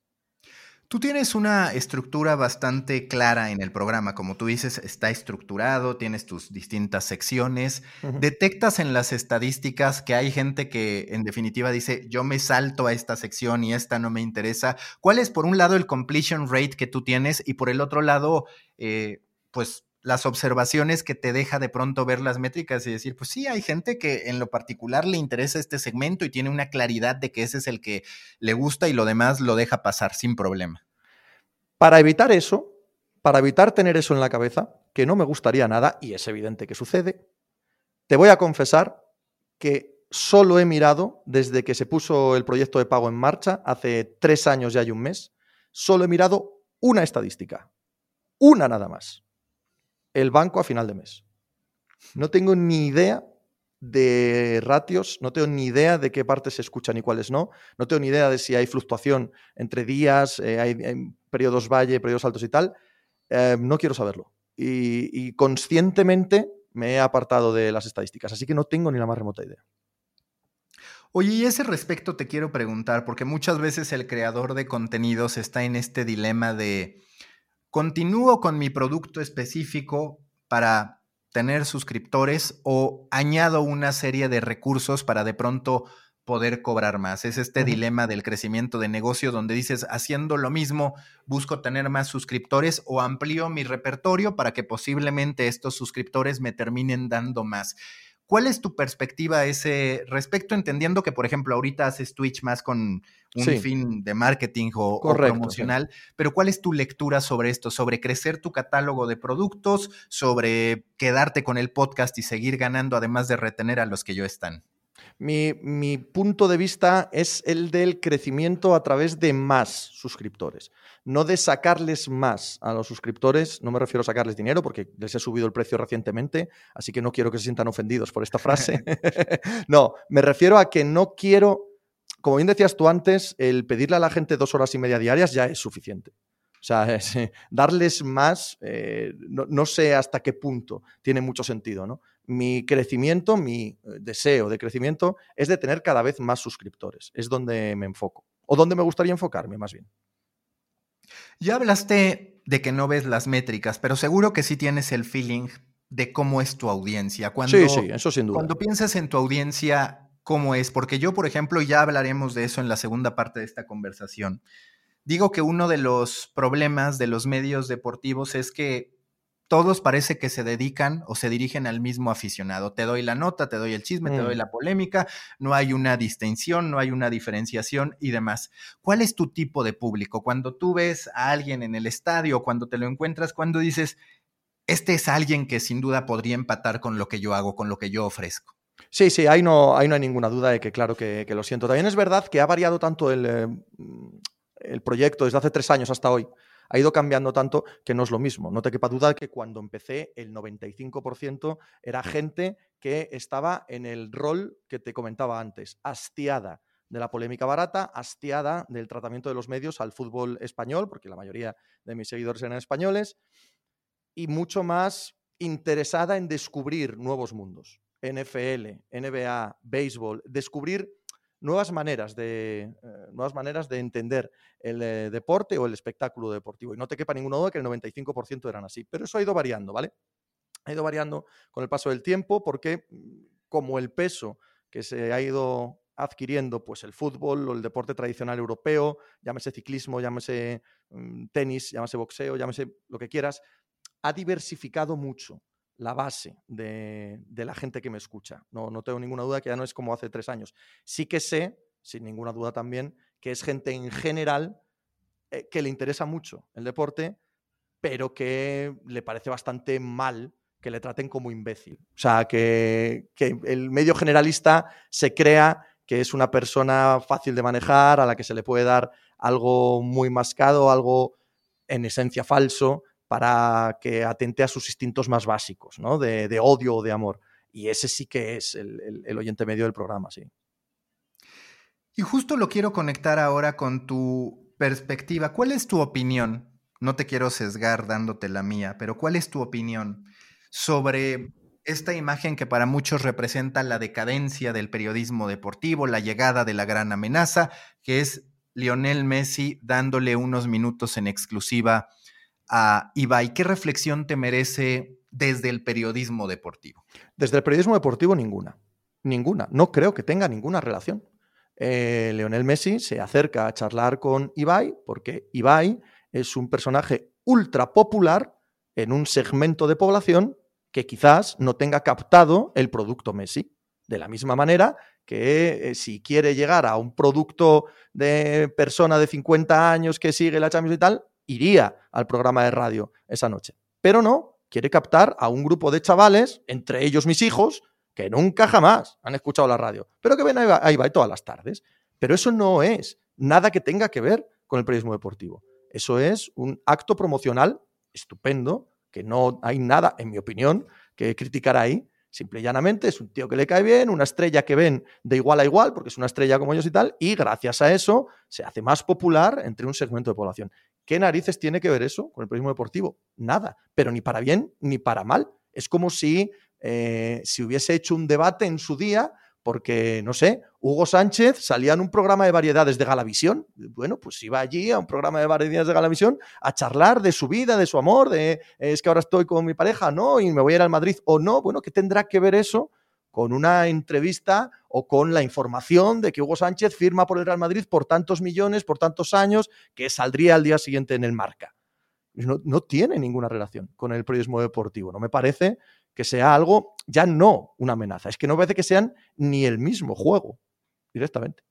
[0.91, 6.25] Tú tienes una estructura bastante clara en el programa, como tú dices, está estructurado, tienes
[6.25, 7.83] tus distintas secciones,
[8.21, 12.95] detectas en las estadísticas que hay gente que en definitiva dice, yo me salto a
[12.95, 14.79] esta sección y esta no me interesa.
[15.03, 18.01] ¿Cuál es por un lado el completion rate que tú tienes y por el otro
[18.01, 18.47] lado,
[18.79, 23.31] eh, pues las observaciones que te deja de pronto ver las métricas y decir, pues
[23.31, 27.17] sí, hay gente que en lo particular le interesa este segmento y tiene una claridad
[27.17, 28.05] de que ese es el que
[28.39, 30.87] le gusta y lo demás lo deja pasar sin problema.
[31.79, 32.73] Para evitar eso,
[33.23, 36.67] para evitar tener eso en la cabeza, que no me gustaría nada, y es evidente
[36.67, 37.29] que sucede,
[38.07, 39.05] te voy a confesar
[39.59, 44.05] que solo he mirado desde que se puso el proyecto de pago en marcha, hace
[44.05, 45.35] tres años ya hay un mes,
[45.73, 47.71] solo he mirado una estadística,
[48.39, 49.28] una nada más
[50.21, 51.25] el banco a final de mes.
[52.15, 53.25] No tengo ni idea
[53.81, 57.87] de ratios, no tengo ni idea de qué partes se escuchan y cuáles no, no
[57.87, 60.77] tengo ni idea de si hay fluctuación entre días, eh, hay,
[61.31, 62.75] periodos valle, periodos altos y tal.
[63.31, 64.33] Eh, no quiero saberlo.
[64.57, 69.17] Y, conscientemente me he apartado de las estadísticas, así que no tengo ni la más
[69.17, 69.65] remota idea.
[71.13, 75.63] Oye, y ese respecto te quiero preguntar, porque muchas veces el creador de contenidos está
[75.63, 77.01] en este dilema de
[77.71, 81.03] ¿Continúo con mi producto específico para
[81.33, 85.85] tener suscriptores o añado una serie de recursos para de pronto
[86.25, 87.27] poder cobrar más?
[87.27, 90.95] Es este dilema del crecimiento de negocio donde dices, haciendo lo mismo,
[91.27, 97.11] busco tener más suscriptores o amplío mi repertorio para que posiblemente estos suscriptores me terminen
[97.11, 97.77] dando más.
[98.29, 100.55] ¿Cuál es tu perspectiva a ese respecto?
[100.55, 103.03] Entendiendo que, por ejemplo, ahorita haces Twitch más con
[103.35, 107.71] un fin de marketing o, promocional, pero ¿cuál es tu lectura sobre esto?
[107.71, 109.89] ¿Sobre crecer tu catálogo de productos?
[110.11, 114.27] ¿Sobre quedarte con el podcast y seguir ganando, además de retener a los que yo
[114.27, 114.63] están?
[115.19, 120.71] Mi, mi, punto de vista es el del crecimiento a través de más suscriptores
[121.09, 125.15] no de sacarles más a los suscriptores, no me refiero a sacarles dinero porque les
[125.15, 128.39] he subido el precio recientemente, así que no quiero que se sientan ofendidos por esta
[128.39, 128.85] frase.
[129.69, 131.71] no, me refiero a que no quiero,
[132.21, 135.33] como bien decías tú antes, el pedirle a la gente dos horas y media diarias
[135.33, 136.13] ya es suficiente.
[136.61, 136.99] O sea,
[137.51, 142.01] darles más, eh, no, sé hasta qué punto tiene mucho sentido, ¿no?
[142.27, 147.11] Mi crecimiento, mi eh, deseo de crecimiento es de tener cada vez más suscriptores.
[147.15, 148.27] Es donde me enfoco.
[148.47, 149.87] O donde me gustaría enfocarme, más bien.
[151.41, 155.49] Ya hablaste de que no ves las métricas, pero seguro que sí tienes el feeling
[155.91, 157.31] de cómo es tu audiencia.
[157.31, 158.37] Cuando, sí, sí, eso sin duda.
[158.37, 160.71] Cuando piensas en tu audiencia, ¿cómo es?
[160.71, 164.43] Porque yo, por ejemplo, ya hablaremos de eso en la segunda parte de esta conversación.
[165.09, 168.95] Digo que uno de los problemas de los medios deportivos es que
[169.47, 172.75] todos parece que se dedican o se dirigen al mismo aficionado.
[172.75, 174.39] Te doy la nota, te doy el chisme, te doy mm.
[174.39, 175.07] la polémica,
[175.39, 178.51] no hay una distinción, no hay una diferenciación y demás.
[178.83, 180.23] ¿Cuál es tu tipo de público?
[180.23, 183.97] Cuando tú ves a alguien en el estadio, cuando te lo encuentras, cuando dices,
[184.67, 187.79] este es alguien que sin duda podría empatar con lo que yo hago, con lo
[187.79, 188.57] que yo ofrezco.
[188.91, 191.67] Sí, sí, ahí no, no hay ninguna duda de que claro que, lo siento.
[191.67, 193.49] También es verdad que ha variado tanto el, eh,
[194.61, 196.27] el proyecto desde hace tres años hasta hoy
[196.71, 198.51] ha ido cambiando tanto que no es lo mismo.
[198.51, 204.13] No te quepa duda que cuando empecé el 95% era gente que estaba en el
[204.13, 209.49] rol que te comentaba antes, hastiada de la polémica barata, hastiada del tratamiento de los
[209.49, 213.19] medios al fútbol español, porque la mayoría de mis seguidores eran españoles,
[214.15, 217.81] y mucho más interesada en descubrir nuevos mundos.
[218.01, 220.89] NFL, NBA, béisbol, descubrir
[221.41, 226.75] nuevas maneras de, eh, nuevas maneras de entender el eh, deporte o el espectáculo deportivo.
[226.75, 228.85] Y no te quepa ninguna duda que el 95% eran así.
[228.85, 229.93] Pero eso ha ido variando, ¿vale?
[230.65, 234.39] Ha ido variando con el paso del tiempo porque mm, como el peso
[234.71, 240.01] que se ha ido adquiriendo pues el fútbol o el deporte tradicional europeo, llámese ciclismo,
[240.01, 243.41] llámese mm, tenis, llámese boxeo, llámese lo que quieras,
[244.03, 245.43] ha diversificado mucho
[245.79, 248.45] la base de, la gente que me escucha.
[248.51, 250.55] No, no tengo ninguna duda que ya no es como hace tres años.
[250.85, 254.61] Sí que sé, sin ninguna duda también, que es gente en general
[255.31, 257.17] eh, que le interesa mucho el deporte,
[257.81, 261.79] pero que le parece bastante mal que le traten como imbécil.
[261.95, 267.43] O sea, que, que el medio generalista se crea que es una persona fácil de
[267.43, 271.15] manejar, a la que se le puede dar algo muy mascado, algo
[271.69, 275.99] en esencia falso, para que atente a sus instintos más básicos, ¿no?
[275.99, 277.21] De, odio o de amor.
[277.51, 280.23] Y ese sí que es el, oyente medio del programa, sí.
[281.97, 285.33] Y justo lo quiero conectar ahora con tu perspectiva.
[285.33, 286.61] ¿Cuál es tu opinión?
[286.81, 290.05] No te quiero sesgar dándote la mía, pero ¿cuál es tu opinión
[290.51, 291.33] sobre
[291.65, 296.67] esta imagen que para muchos representa la decadencia del periodismo deportivo, la llegada de la
[296.67, 297.51] gran amenaza,
[297.83, 301.89] que es Lionel Messi dándole unos minutos en exclusiva
[302.49, 306.85] a Ibai, ¿qué reflexión te merece desde el periodismo deportivo?
[307.17, 308.59] Desde el periodismo deportivo, ninguna.
[309.03, 309.49] Ninguna.
[309.51, 311.05] No creo que tenga ninguna relación.
[311.57, 315.81] Eh, Leonel Messi se acerca a charlar con Ibai porque Ibai
[316.13, 318.39] es un personaje ultra popular
[318.77, 320.37] en un segmento de población
[320.71, 323.55] que quizás no tenga captado el producto Messi.
[323.89, 329.07] De la misma manera que eh, si quiere llegar a un producto de persona de
[329.07, 333.55] 50 años que sigue la Champions y tal, iría al programa de radio esa noche.
[333.81, 337.63] Pero no, quiere captar a un grupo de chavales, entre ellos mis hijos,
[337.95, 341.63] que nunca jamás han escuchado la radio, pero que ven ahí va, todas las tardes.
[341.99, 345.43] Pero eso no es nada que tenga que ver con el periodismo deportivo.
[345.71, 347.61] Eso es un acto promocional
[347.93, 351.91] estupendo, que no hay nada, en mi opinión, que criticar ahí.
[352.11, 355.17] Simple y llanamente es un tío que le cae bien, una estrella que ven de
[355.17, 358.07] igual a igual, porque es una estrella como ellos y tal, y gracias a eso
[358.29, 360.51] se hace más popular entre un segmento de población.
[360.89, 362.97] ¿Qué narices tiene que ver eso con el periodismo deportivo?
[363.19, 365.29] Nada, pero ni para bien ni para mal.
[365.53, 370.41] Es como si eh, si hubiese hecho un debate en su día porque, no sé,
[370.61, 373.47] Hugo Sánchez salía en un programa de variedades de Galavisión.
[373.55, 377.29] Bueno, pues iba allí a un programa de variedades de Galavisión a charlar de su
[377.29, 380.21] vida, de su amor, de es que ahora estoy con mi pareja, ¿no?
[380.21, 381.43] Y me voy a ir al Madrid o no.
[381.43, 382.71] Bueno, ¿qué tendrá que ver eso
[383.11, 387.39] con una entrevista o con la información de que Hugo Sánchez firma por el Real
[387.39, 391.55] Madrid por tantos millones, por tantos años, que saldría al día siguiente en el marca.
[392.15, 394.91] No, no, tiene ninguna relación con el periodismo deportivo.
[394.93, 395.59] No me parece
[395.95, 399.59] que sea algo, ya no una amenaza, es que no parece que sean ni el
[399.59, 400.39] mismo juego
[400.93, 401.45] directamente.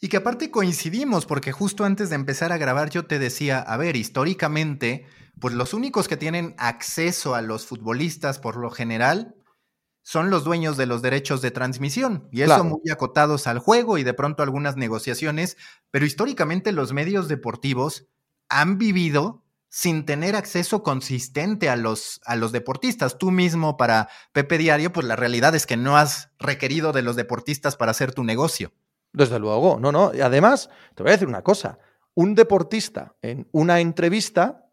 [0.00, 3.76] Y que aparte coincidimos, porque justo antes de empezar a grabar yo te decía, a
[3.76, 5.06] ver, históricamente,
[5.40, 9.34] pues los únicos que tienen acceso a los futbolistas por lo general
[10.04, 14.04] son los dueños de los derechos de transmisión, y eso muy acotados al juego y
[14.04, 15.56] de pronto algunas negociaciones,
[15.90, 18.06] pero históricamente los medios deportivos
[18.50, 23.18] han vivido sin tener acceso consistente a los, a los deportistas.
[23.18, 27.16] Tú mismo para Pepe Diario, pues la realidad es que no has requerido de los
[27.16, 28.72] deportistas para hacer tu negocio.
[29.12, 30.12] Desde luego, no, no.
[30.22, 31.78] Además, te voy a decir una cosa,
[32.14, 34.68] un deportista en una entrevista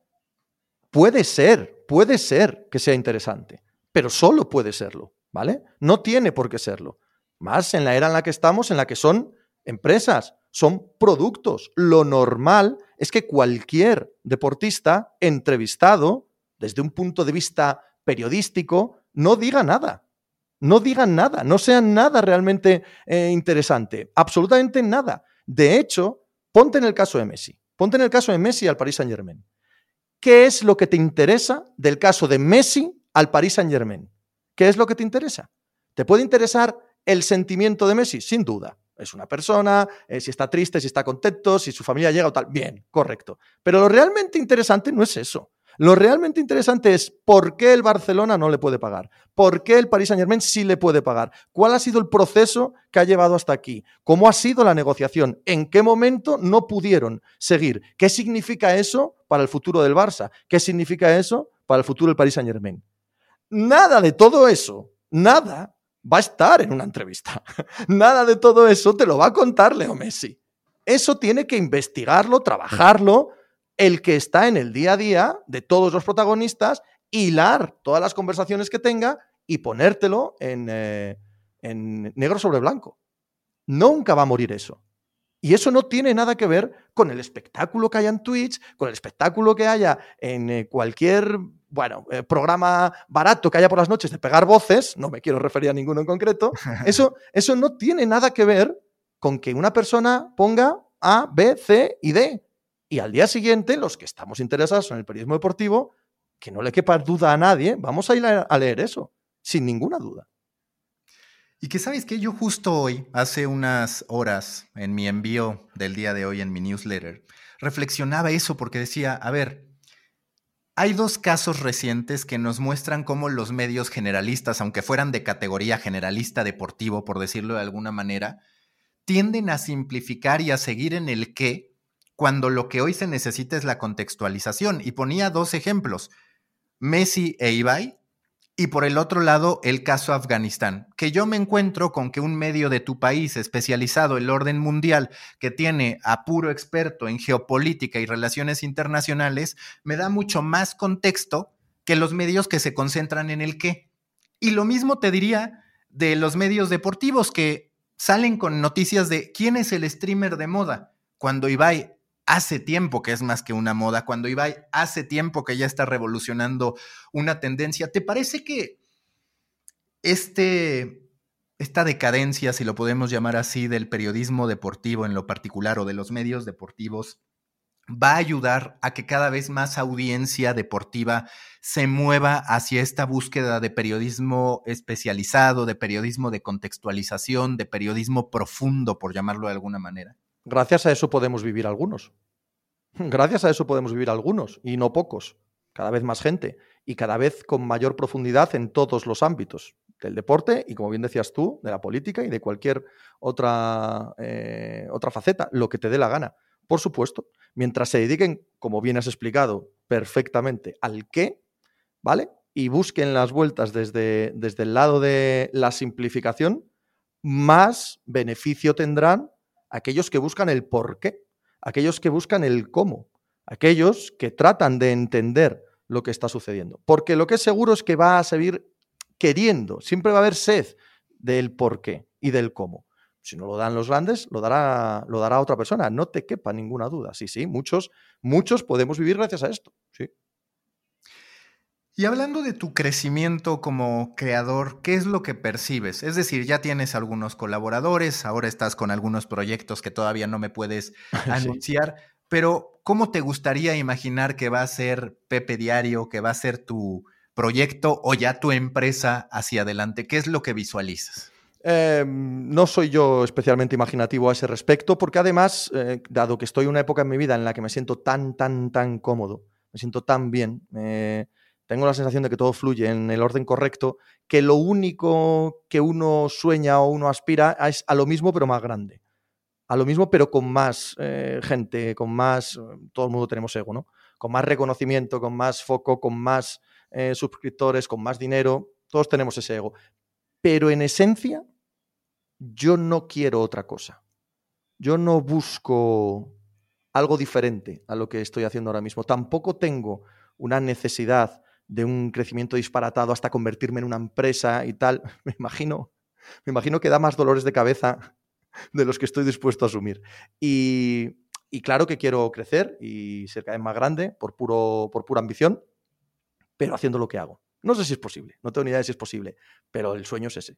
[0.91, 5.13] puede ser, puede ser que sea interesante, pero solo puede serlo.
[5.31, 5.63] ¿Vale?
[5.79, 6.99] No tiene por qué serlo.
[7.39, 9.33] Más en la era en la que estamos, en la que son
[9.65, 11.71] empresas, son productos.
[11.75, 19.63] Lo normal es que cualquier deportista entrevistado, desde un punto de vista periodístico, no diga
[19.63, 20.05] nada.
[20.59, 25.23] No digan nada, no sea nada realmente eh, interesante, absolutamente nada.
[25.47, 28.77] De hecho, ponte en el caso de Messi, ponte en el caso de Messi al
[28.77, 29.43] Paris Saint Germain.
[30.19, 34.07] ¿Qué es lo que te interesa del caso de Messi al Paris Saint Germain?
[34.61, 35.49] ¿Qué es lo que te interesa?
[35.95, 38.21] ¿Te puede interesar el sentimiento de Messi?
[38.21, 38.77] Sin duda.
[38.95, 42.31] Es una persona, eh, si está triste, si está contento, si su familia llega o
[42.31, 42.45] tal.
[42.45, 43.39] Bien, correcto.
[43.63, 45.49] Pero lo realmente interesante no es eso.
[45.79, 49.89] Lo realmente interesante es por qué el Barcelona no le puede pagar, por qué el
[49.89, 53.33] Paris Saint Germain sí le puede pagar, cuál ha sido el proceso que ha llevado
[53.33, 58.75] hasta aquí, cómo ha sido la negociación, en qué momento no pudieron seguir, qué significa
[58.75, 62.47] eso para el futuro del Barça, qué significa eso para el futuro del Paris Saint
[62.47, 62.83] Germain.
[63.51, 65.75] Nada de todo eso, nada
[66.11, 67.43] va a estar en una entrevista.
[67.87, 70.39] Nada de todo eso te lo va a contar Leo Messi.
[70.85, 73.29] Eso tiene que investigarlo, trabajarlo,
[73.77, 78.13] el que está en el día a día de todos los protagonistas, hilar todas las
[78.13, 81.17] conversaciones que tenga y ponértelo en, eh,
[81.61, 82.97] negro sobre blanco.
[83.67, 84.81] Nunca va a morir eso.
[85.41, 88.87] Y eso no tiene nada que ver con el espectáculo que haya en Twitch, con
[88.87, 91.37] el espectáculo que haya en eh, cualquier
[91.71, 95.39] bueno, eh, programa barato que haya por las noches de pegar voces, no me quiero
[95.39, 96.51] referir a ninguno en concreto,
[96.85, 98.79] eso, eso no tiene nada que ver
[99.19, 102.45] con que una persona ponga A, B, C y D.
[102.89, 105.95] Y al día siguiente, los que estamos interesados en el periodismo deportivo,
[106.39, 109.97] que no le quepa duda a nadie, vamos a ir a leer eso, sin ninguna
[109.97, 110.27] duda.
[111.63, 116.15] Y que sabes que yo justo hoy, hace unas horas, en mi envío del día
[116.15, 117.23] de hoy en mi newsletter,
[117.59, 119.70] reflexionaba eso porque decía, a ver,
[120.75, 125.77] hay dos casos recientes que nos muestran cómo los medios generalistas, aunque fueran de categoría
[125.77, 128.39] generalista deportivo, por decirlo de alguna manera,
[129.05, 131.71] tienden a simplificar y a seguir en el qué
[132.15, 134.81] cuando lo que hoy se necesita es la contextualización.
[134.83, 136.09] Y ponía dos ejemplos,
[136.79, 137.97] Messi e Ibai
[138.61, 142.35] y por el otro lado, el caso Afganistán, que yo me encuentro con que un
[142.35, 147.17] medio de tu país especializado en el orden mundial, que tiene a puro experto en
[147.17, 153.31] geopolítica y relaciones internacionales, me da mucho más contexto que los medios que se concentran
[153.31, 153.89] en el qué.
[154.39, 159.57] Y lo mismo te diría de los medios deportivos que salen con noticias de quién
[159.57, 160.93] es el streamer de moda.
[161.17, 165.57] Cuando Ibai hace tiempo que es más que una moda, cuando Ibai hace tiempo que
[165.57, 166.75] ya está revolucionando
[167.11, 167.91] una tendencia.
[167.91, 168.79] ¿Te parece que
[170.03, 171.09] este,
[171.59, 175.93] esta decadencia, si lo podemos llamar así, del periodismo deportivo en lo particular o de
[175.93, 177.19] los medios deportivos,
[177.91, 181.29] va a ayudar a que cada vez más audiencia deportiva
[181.61, 188.97] se mueva hacia esta búsqueda de periodismo especializado, de periodismo de contextualización, de periodismo profundo,
[188.99, 190.15] por llamarlo de alguna manera?
[190.45, 192.13] Gracias a eso podemos vivir algunos.
[192.93, 195.37] Gracias a eso podemos vivir algunos, y no pocos.
[195.73, 200.15] Cada vez más gente, y cada vez con mayor profundidad en todos los ámbitos del
[200.15, 202.83] deporte y, como bien decías tú, de la política y de cualquier
[203.19, 206.35] otra, eh, otra faceta, lo que te dé la gana.
[206.67, 211.41] Por supuesto, mientras se dediquen, como bien has explicado perfectamente, al qué,
[212.01, 212.29] ¿vale?
[212.53, 216.65] Y busquen las vueltas desde, desde el lado de la simplificación,
[217.21, 219.29] más beneficio tendrán
[219.71, 221.23] aquellos que buscan el por qué,
[221.61, 223.09] aquellos que buscan el cómo,
[223.45, 226.79] aquellos que tratan de entender lo que está sucediendo.
[226.85, 228.69] Porque lo que es seguro es que va a seguir
[229.17, 230.67] queriendo, siempre va a haber sed
[231.09, 232.85] del por qué y del cómo.
[233.23, 235.89] Si no lo dan los grandes, lo dará, lo dará otra persona.
[235.91, 237.13] No te quepa ninguna duda.
[237.13, 239.73] Sí, sí, muchos, muchos podemos vivir gracias a esto.
[239.91, 240.07] Sí.
[241.95, 246.03] Y hablando de tu crecimiento como creador, ¿qué es lo que percibes?
[246.03, 250.49] Es decir, ya tienes algunos colaboradores, ahora estás con algunos proyectos que todavía no me
[250.49, 250.93] puedes
[251.27, 251.95] anunciar,
[252.29, 256.59] pero ¿cómo te gustaría imaginar que va a ser Pepe Diario, que va a ser
[256.59, 260.07] tu proyecto o ya tu empresa hacia adelante?
[260.07, 261.31] ¿Qué es lo que visualizas?
[261.63, 266.63] Em, no soy yo especialmente imaginativo a ese respecto, porque además, eh, dado que estoy
[266.63, 269.43] en una época en mi vida en la que me siento tan, tan, tan cómodo,
[269.73, 271.27] me siento tan bien, eh,
[271.71, 275.79] tengo la sensación de que todo fluye en el orden correcto, que lo único que
[275.79, 279.01] uno sueña o uno aspira es a lo mismo pero más grande.
[279.69, 282.59] A lo mismo pero con más eh, gente, con más,
[282.91, 283.87] todo el mundo tenemos ego, ¿no?
[284.17, 289.37] Con más reconocimiento, con más foco, con más eh, suscriptores, con más dinero, todos tenemos
[289.37, 289.71] ese ego.
[290.41, 291.41] Pero en esencia,
[292.37, 294.03] yo no quiero otra cosa.
[294.77, 296.33] Yo no busco
[296.91, 299.05] algo diferente a lo que estoy haciendo ahora mismo.
[299.05, 300.03] Tampoco tengo
[300.35, 305.91] una necesidad de un crecimiento disparatado hasta convertirme en una empresa y tal, me imagino,
[306.45, 308.15] me imagino que da más dolores de cabeza
[308.73, 310.01] de los que estoy dispuesto a asumir.
[310.39, 311.15] Y,
[311.63, 315.63] claro que quiero crecer y ser cada vez más grande por, puro, por pura ambición,
[316.57, 317.41] pero haciendo lo que hago.
[317.63, 319.37] No sé si es posible, no tengo ni idea de si es posible,
[319.71, 320.57] pero el sueño es ese.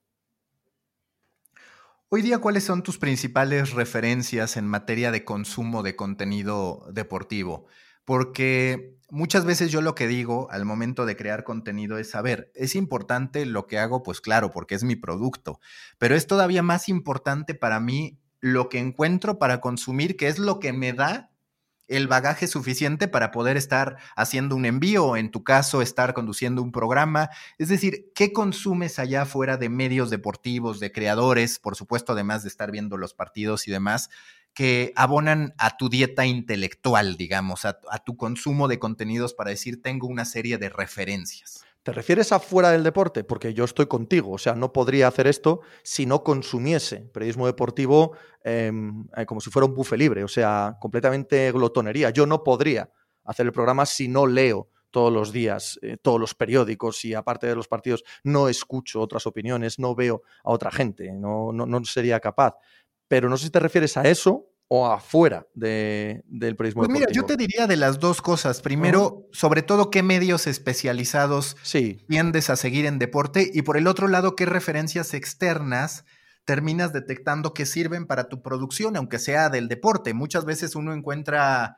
[2.09, 7.67] Hoy día, ¿cuáles son tus principales referencias en materia de consumo de contenido deportivo?
[8.05, 12.75] Porque muchas veces yo lo que digo al momento de crear contenido es, saber, es
[12.75, 15.59] importante lo que hago, pues claro, porque es mi producto,
[15.97, 20.59] pero es todavía más importante para mí lo que encuentro para consumir, que es lo
[20.59, 21.29] que me da
[21.87, 26.71] el bagaje suficiente para poder estar haciendo un envío en tu caso estar conduciendo un
[26.71, 27.29] programa.
[27.57, 32.49] Es decir, ¿qué consumes allá fuera de medios deportivos, de creadores, por supuesto, además de
[32.49, 34.09] estar viendo los partidos y demás,
[34.53, 40.07] que abonan a tu dieta intelectual, digamos, a, tu consumo de contenidos para decir, tengo
[40.07, 41.63] una serie de referencias?
[41.81, 43.23] ¿Te refieres a fuera del deporte?
[43.23, 48.13] Porque yo estoy contigo, o sea, no podría hacer esto si no consumiese periodismo deportivo
[48.43, 52.11] em, eh, como si fuera un bufe libre, o sea, completamente glotonería.
[52.11, 52.89] Yo no podría
[53.25, 57.47] hacer el programa si no leo todos los días, eh, todos los periódicos y aparte
[57.47, 61.83] de los partidos no escucho otras opiniones, no veo a otra gente, no, no, no
[61.83, 62.53] sería capaz.
[63.07, 67.11] Pero no sé si te refieres a eso o afuera de, del periodismo pues mira,
[67.11, 68.61] yo te diría de las dos cosas.
[68.61, 71.57] Primero, sobre todo, qué medios especializados
[72.07, 76.05] tiendes a seguir en deporte y por el otro lado, qué referencias externas
[76.45, 80.13] terminas detectando que sirven para tu producción, aunque sea del deporte.
[80.13, 81.77] Muchas veces uno encuentra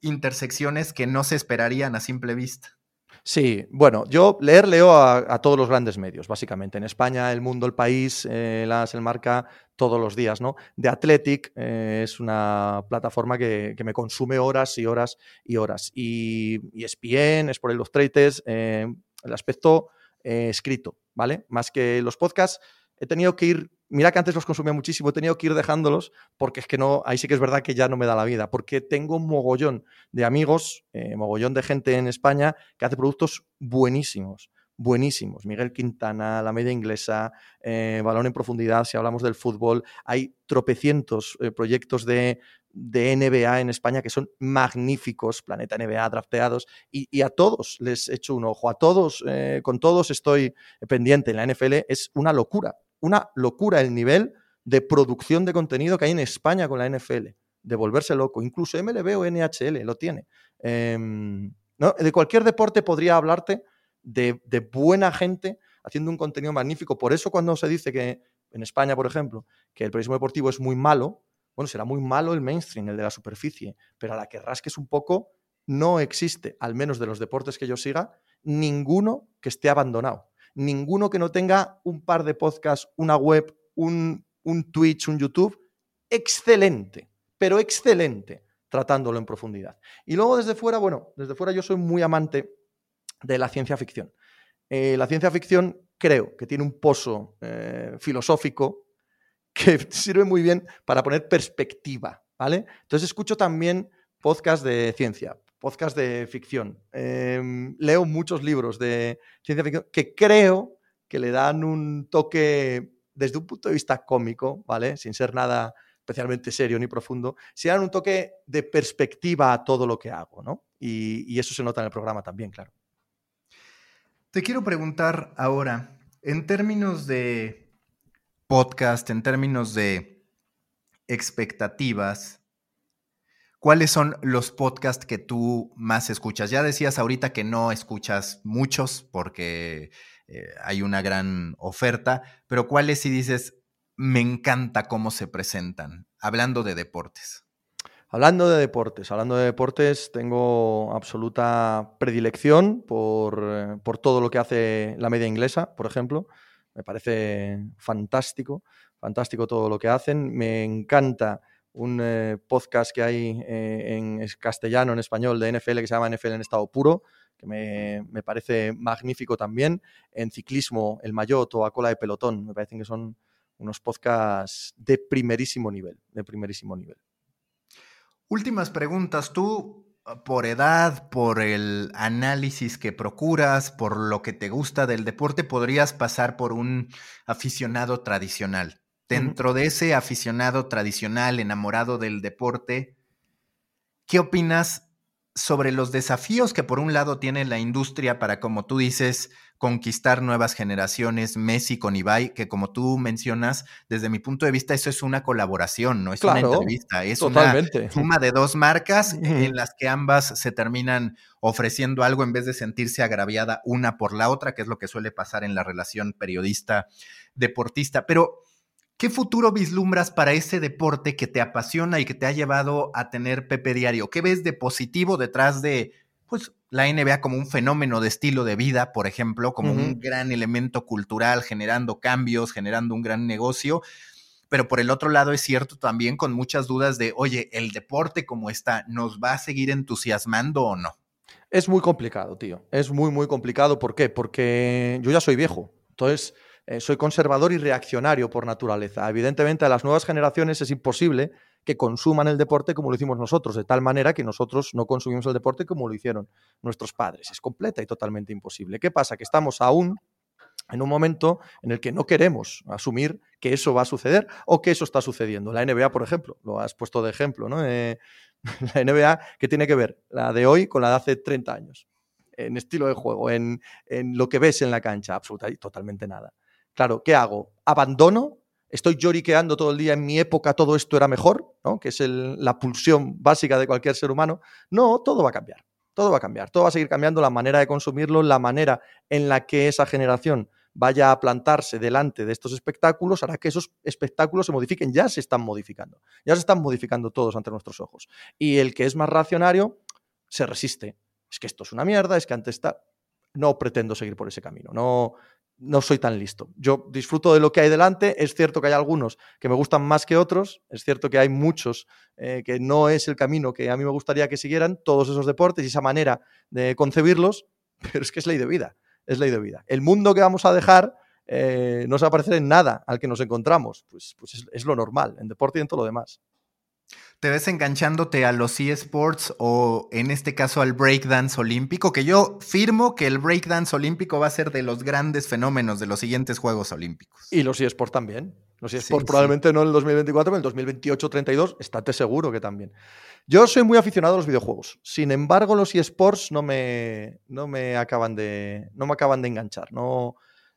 [0.00, 2.76] intersecciones que no se esperarían a simple vista.
[3.24, 6.78] Sí, bueno, yo leer leo a, todos los grandes medios, básicamente.
[6.78, 9.46] En España, El Mundo, El País, eh, las El Marca,
[9.76, 10.56] todos los días, ¿no?
[10.80, 15.92] The Athletic eh, es una plataforma que, me consume horas y horas y horas.
[15.94, 18.92] Y, y ESPN, es por el los Traitors, eh,
[19.22, 19.88] el aspecto
[20.24, 21.46] escrito, ¿vale?
[21.48, 22.60] Más que los podcasts,
[23.02, 26.12] he tenido que ir Mira que antes los consumía muchísimo, he tenido que ir dejándolos
[26.38, 28.24] porque es que no, ahí sí que es verdad que ya no me da la
[28.24, 32.96] vida, porque tengo un mogollón de amigos, eh, mogollón de gente en España que hace
[32.96, 35.44] productos buenísimos, buenísimos.
[35.44, 41.36] Miguel Quintana, la media inglesa, eh, balón en profundidad, si hablamos del fútbol, hay tropecientos
[41.42, 42.40] eh, proyectos de,
[42.74, 48.46] NBA en España que son magníficos, Planeta NBA, drafteados, y, a todos les echo un
[48.46, 49.22] ojo, a todos,
[49.62, 50.54] con todos estoy
[50.88, 51.32] pendiente.
[51.32, 54.32] En la NFL es una locura una locura el nivel
[54.64, 57.26] de producción de contenido que hay en España con la NFL,
[57.62, 58.42] de volverse loco.
[58.42, 60.26] Incluso MLB o NHL lo tiene.
[60.60, 61.52] Em,
[61.98, 63.64] de cualquier deporte podría hablarte
[64.02, 64.40] de,
[64.72, 66.96] buena gente haciendo un contenido magnífico.
[66.96, 68.22] Por eso cuando se dice que
[68.52, 71.24] en España, por ejemplo, que el periodismo deportivo es muy malo,
[71.56, 74.78] bueno, será muy malo el mainstream, el de la superficie, pero a la que rasques
[74.78, 75.32] un poco,
[75.66, 81.10] no existe, al menos de los deportes que yo siga, ninguno que esté abandonado ninguno
[81.10, 84.24] que no tenga un par de podcasts, una web, un,
[84.72, 85.58] Twitch, un YouTube,
[86.10, 89.78] excelente, pero excelente, tratándolo en profundidad.
[90.06, 92.54] Y luego desde fuera, bueno, desde fuera yo soy muy amante
[93.22, 94.12] de la ciencia ficción.
[94.68, 98.86] Eh, la ciencia ficción creo que tiene un pozo eh, filosófico
[99.52, 102.66] que sirve muy bien para poner perspectiva, ¿vale?
[102.82, 103.90] Entonces escucho también
[104.20, 106.76] podcasts de ciencia, podcast de ficción.
[106.90, 113.38] Em, leo muchos libros de ciencia ficción que creo que le dan un toque desde
[113.38, 114.96] un punto de vista cómico, ¿vale?
[114.96, 119.86] Sin ser nada especialmente serio ni profundo, si dan un toque de perspectiva a todo
[119.86, 120.64] lo que hago, ¿no?
[120.80, 122.72] Y, y eso se nota en el programa también, claro.
[124.32, 127.70] Te quiero preguntar ahora, en términos de
[128.48, 130.26] podcast, en términos de
[131.06, 132.41] expectativas,
[133.62, 136.50] ¿Cuáles son los podcasts que tú más escuchas?
[136.50, 139.92] Ya decías ahorita que no escuchas muchos porque
[140.26, 143.54] eh, hay una gran oferta, pero ¿cuáles si dices,
[143.94, 146.08] me encanta cómo se presentan?
[146.18, 147.44] Hablando de deportes.
[148.08, 154.38] Hablando de deportes, hablando de deportes, tengo absoluta predilección por, eh, por todo lo que
[154.38, 156.26] hace la media inglesa, por ejemplo.
[156.74, 158.64] Me parece fantástico,
[158.98, 160.36] fantástico todo lo que hacen.
[160.36, 161.42] Me encanta
[161.72, 166.10] un eh, podcast que hay eh, en castellano, en español, de NFL que se llama
[166.10, 167.02] NFL en estado puro,
[167.36, 169.82] que me, parece magnífico también.
[170.12, 173.16] En ciclismo, el Mayotte o a cola de pelotón, me parecen que son
[173.58, 176.96] unos podcasts de primerísimo nivel, de primerísimo nivel.
[178.28, 179.32] Últimas preguntas.
[179.32, 185.44] Tú, por edad, por el análisis que procuras, por lo que te gusta del deporte,
[185.44, 186.88] podrías pasar por un
[187.26, 188.81] aficionado tradicional
[189.12, 192.96] dentro de ese aficionado tradicional, enamorado del deporte,
[194.06, 194.88] ¿qué opinas
[195.34, 200.22] sobre los desafíos que por un lado tiene la industria para, como tú dices, conquistar
[200.22, 204.90] nuevas generaciones, Messi con Ibai, que como tú mencionas, desde mi punto de vista eso
[204.90, 207.54] es una colaboración, no es una entrevista, es una
[207.90, 212.54] suma de dos marcas en las que ambas se terminan ofreciendo algo en vez de
[212.54, 216.12] sentirse agraviada una por la otra, que es lo que suele pasar en la relación
[216.12, 218.04] periodista-deportista.
[218.04, 218.40] Pero
[219.02, 223.10] ¿Qué futuro vislumbras para ese deporte que te apasiona y que te ha llevado a
[223.10, 224.10] tener Pepe Diario?
[224.10, 225.90] ¿Qué ves de positivo detrás de
[226.28, 230.30] pues, la NBA como un fenómeno de estilo de vida, por ejemplo, como un gran
[230.30, 233.82] elemento cultural, generando cambios, generando un gran negocio?
[234.48, 238.24] Pero por el otro lado es cierto también con muchas dudas de, oye, el deporte
[238.24, 240.90] como está, ¿nos va a seguir entusiasmando o no?
[241.50, 242.64] Es muy complicado, tío.
[242.70, 243.80] Es muy, muy complicado.
[243.80, 244.10] ¿Por qué?
[244.10, 245.74] Porque yo ya soy viejo.
[245.90, 246.34] Entonces,
[246.66, 249.08] eh, soy conservador y reaccionario por naturaleza.
[249.08, 251.32] Evidentemente, a las nuevas generaciones es imposible
[251.64, 255.26] que consuman el deporte como lo hicimos nosotros, de tal manera que nosotros no consumimos
[255.26, 256.28] el deporte como lo hicieron
[256.60, 257.30] nuestros padres.
[257.30, 258.78] Es completa y totalmente imposible.
[258.78, 259.16] ¿Qué pasa?
[259.16, 259.96] Que estamos aún
[260.70, 264.62] en un momento en el que no queremos asumir que eso va a suceder o
[264.62, 265.52] que eso está sucediendo.
[265.52, 267.64] La NBA, por ejemplo, lo has puesto de ejemplo, ¿no?
[267.64, 267.98] Eh,
[268.74, 270.00] la NBA, ¿qué tiene que ver?
[270.10, 271.88] La de hoy con la de hace 30 años.
[272.36, 276.32] En estilo de juego, en, en lo que ves en la cancha, absolutamente, totalmente nada.
[276.74, 277.52] Claro, ¿qué hago?
[277.64, 278.38] ¿Abandono?
[278.68, 279.92] ¿Estoy lloriqueando todo el día?
[279.92, 281.78] En mi época todo esto era mejor, ¿no?
[281.78, 284.40] que es la pulsión básica de cualquier ser humano.
[284.70, 285.64] No, todo va a cambiar.
[285.94, 286.50] Todo va a cambiar.
[286.50, 289.84] Todo va a seguir cambiando la manera de consumirlo, la manera en la que esa
[289.84, 294.92] generación vaya a plantarse delante de estos espectáculos hará que esos espectáculos se modifiquen.
[294.92, 296.00] Ya se están modificando.
[296.24, 298.08] Ya se están modificando todos ante nuestros ojos.
[298.38, 299.80] Y el que es más racionario
[300.28, 300.96] se resiste.
[301.30, 302.82] Es que esto es una mierda, es que antes está.
[303.34, 304.72] No pretendo seguir por ese camino.
[304.74, 305.14] No,
[305.58, 306.50] no soy tan listo.
[306.56, 308.22] Yo disfruto de lo que hay delante.
[308.22, 310.62] Es cierto que hay algunos que me gustan más que otros.
[310.70, 311.86] Es cierto que hay muchos
[312.16, 315.26] eh, que no es el camino que a mí me gustaría que siguieran todos esos
[315.26, 317.46] deportes y esa manera de concebirlos,
[317.92, 318.76] pero es que es ley de vida.
[319.06, 319.64] Es ley de vida.
[319.66, 320.94] El mundo que vamos a dejar
[321.26, 323.84] eh, no se va a parecer en nada al que nos encontramos.
[323.88, 326.20] Pues, pues es, es lo normal, en deporte y en todo lo demás
[327.22, 332.40] te ves enganchándote a los eSports o en este caso al breakdance olímpico, que yo
[332.40, 336.40] firmo que el breakdance olímpico va a ser de los grandes fenómenos de los siguientes
[336.40, 337.28] Juegos Olímpicos.
[337.30, 338.34] Y los eSports también.
[338.58, 342.72] Los eSports probablemente no en el 2024, pero en el 2028-32, estate seguro que también.
[343.28, 344.80] Yo soy muy aficionado a los videojuegos.
[344.82, 349.72] Sin embargo, los eSports no me, no me, acaban, de, no me acaban de enganchar.
[349.72, 350.16] No,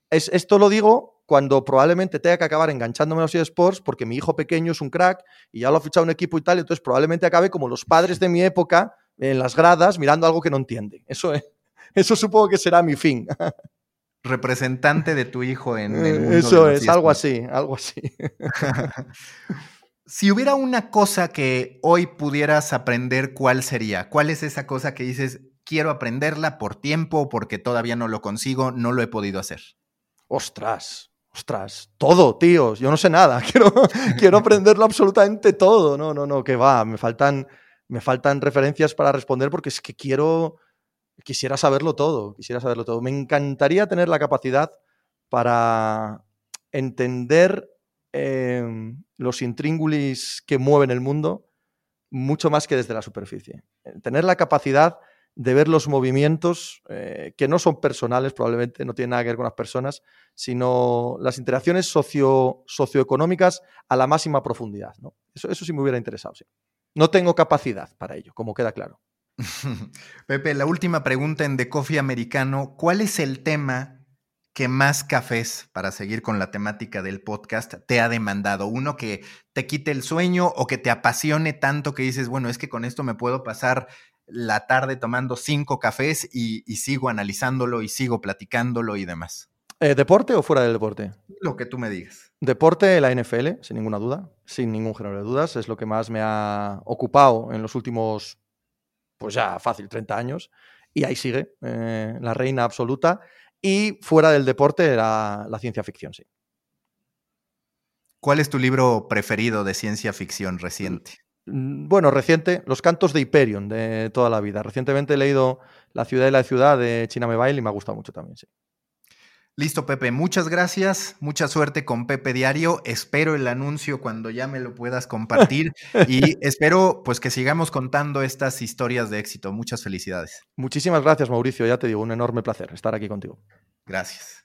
[0.09, 4.15] es, esto lo digo cuando probablemente tenga que acabar enganchándome a los eSports porque mi
[4.15, 6.82] hijo pequeño es un crack y ya lo ha fichado un equipo y tal, entonces
[6.82, 10.57] probablemente acabe como los padres de mi época en las gradas mirando algo que no
[10.57, 11.03] entiende.
[11.07, 11.34] Eso,
[11.95, 13.28] eso supongo que será mi fin.
[14.23, 18.01] Representante de tu hijo en el mundo Eso es, algo así, algo así.
[20.07, 24.09] si hubiera una cosa que hoy pudieras aprender, ¿cuál sería?
[24.09, 28.71] ¿Cuál es esa cosa que dices, quiero aprenderla por tiempo, porque todavía no lo consigo,
[28.71, 29.61] no lo he podido hacer?
[30.28, 33.73] Ostras, ostras, todo, tíos, yo no sé nada, quiero,
[34.17, 35.97] quiero aprenderlo absolutamente todo.
[35.97, 37.47] No, no, no, que va, me faltan,
[37.89, 40.55] me faltan referencias para responder porque es que quiero,
[41.23, 43.01] quisiera saberlo todo, quisiera saberlo todo.
[43.01, 44.71] Me encantaría tener la capacidad
[45.29, 46.23] para
[46.71, 47.69] entender
[48.13, 51.49] em, los intríngulis que mueven el mundo
[52.11, 53.63] mucho más que desde la superficie.
[54.01, 54.99] Tener la capacidad
[55.36, 59.36] de ver los movimientos eh, que no son personales, probablemente no tienen nada que ver
[59.36, 60.01] con las personas,
[60.33, 64.93] sino las interacciones socio, socioeconómicas a la máxima profundidad.
[64.99, 65.13] ¿no?
[65.33, 66.33] Eso, eso sí me hubiera interesado.
[66.95, 69.01] No tengo capacidad para ello, como queda claro.
[70.27, 72.75] Pepe, la última pregunta en The Coffee Americano.
[72.77, 73.99] ¿Cuál es el tema
[74.53, 78.67] que más cafés, para seguir con la temática del podcast, te ha demandado?
[78.67, 82.57] Uno que te quite el sueño o que te apasione tanto que dices, bueno, es
[82.57, 83.88] que con esto me puedo pasar
[84.28, 89.49] la tarde tomando cinco cafés y, sigo analizándolo y sigo platicándolo y demás.
[89.80, 91.11] Eh, ¿Deporte o fuera del deporte?
[91.41, 92.32] Lo que tú me digas.
[92.39, 96.09] Deporte, la NFL, sin ninguna duda, sin ningún género de dudas, es lo que más
[96.09, 98.39] me ha ocupado en los últimos,
[99.17, 100.51] pues ya fácil, 30 años.
[100.93, 103.19] Y ahí sigue, eh, la reina absoluta.
[103.61, 106.23] Y fuera del deporte, la, la ciencia ficción, sí.
[108.21, 111.24] ¿Cuál es tu libro preferido de ciencia ficción reciente?
[111.46, 114.64] Mm, bueno, reciente, Los cantos de Hyperion de toda la vida.
[114.64, 115.60] Recientemente he leído
[115.93, 118.48] La ciudad y la ciudad de China Mobile y me ha gustado mucho también, sí.
[119.58, 120.12] Listo, Pepe.
[120.12, 121.16] Muchas gracias.
[121.22, 122.82] Mucha suerte con Pepe Diario.
[122.84, 125.72] Espero el anuncio cuando ya me lo puedas compartir
[126.10, 129.54] y espero pues que sigamos contando estas historias de éxito.
[129.54, 130.41] Muchas felicidades.
[130.58, 131.66] Muchísimas gracias, Mauricio.
[131.66, 133.39] Ya te digo, un enorme placer estar aquí contigo.
[133.86, 134.45] Gracias.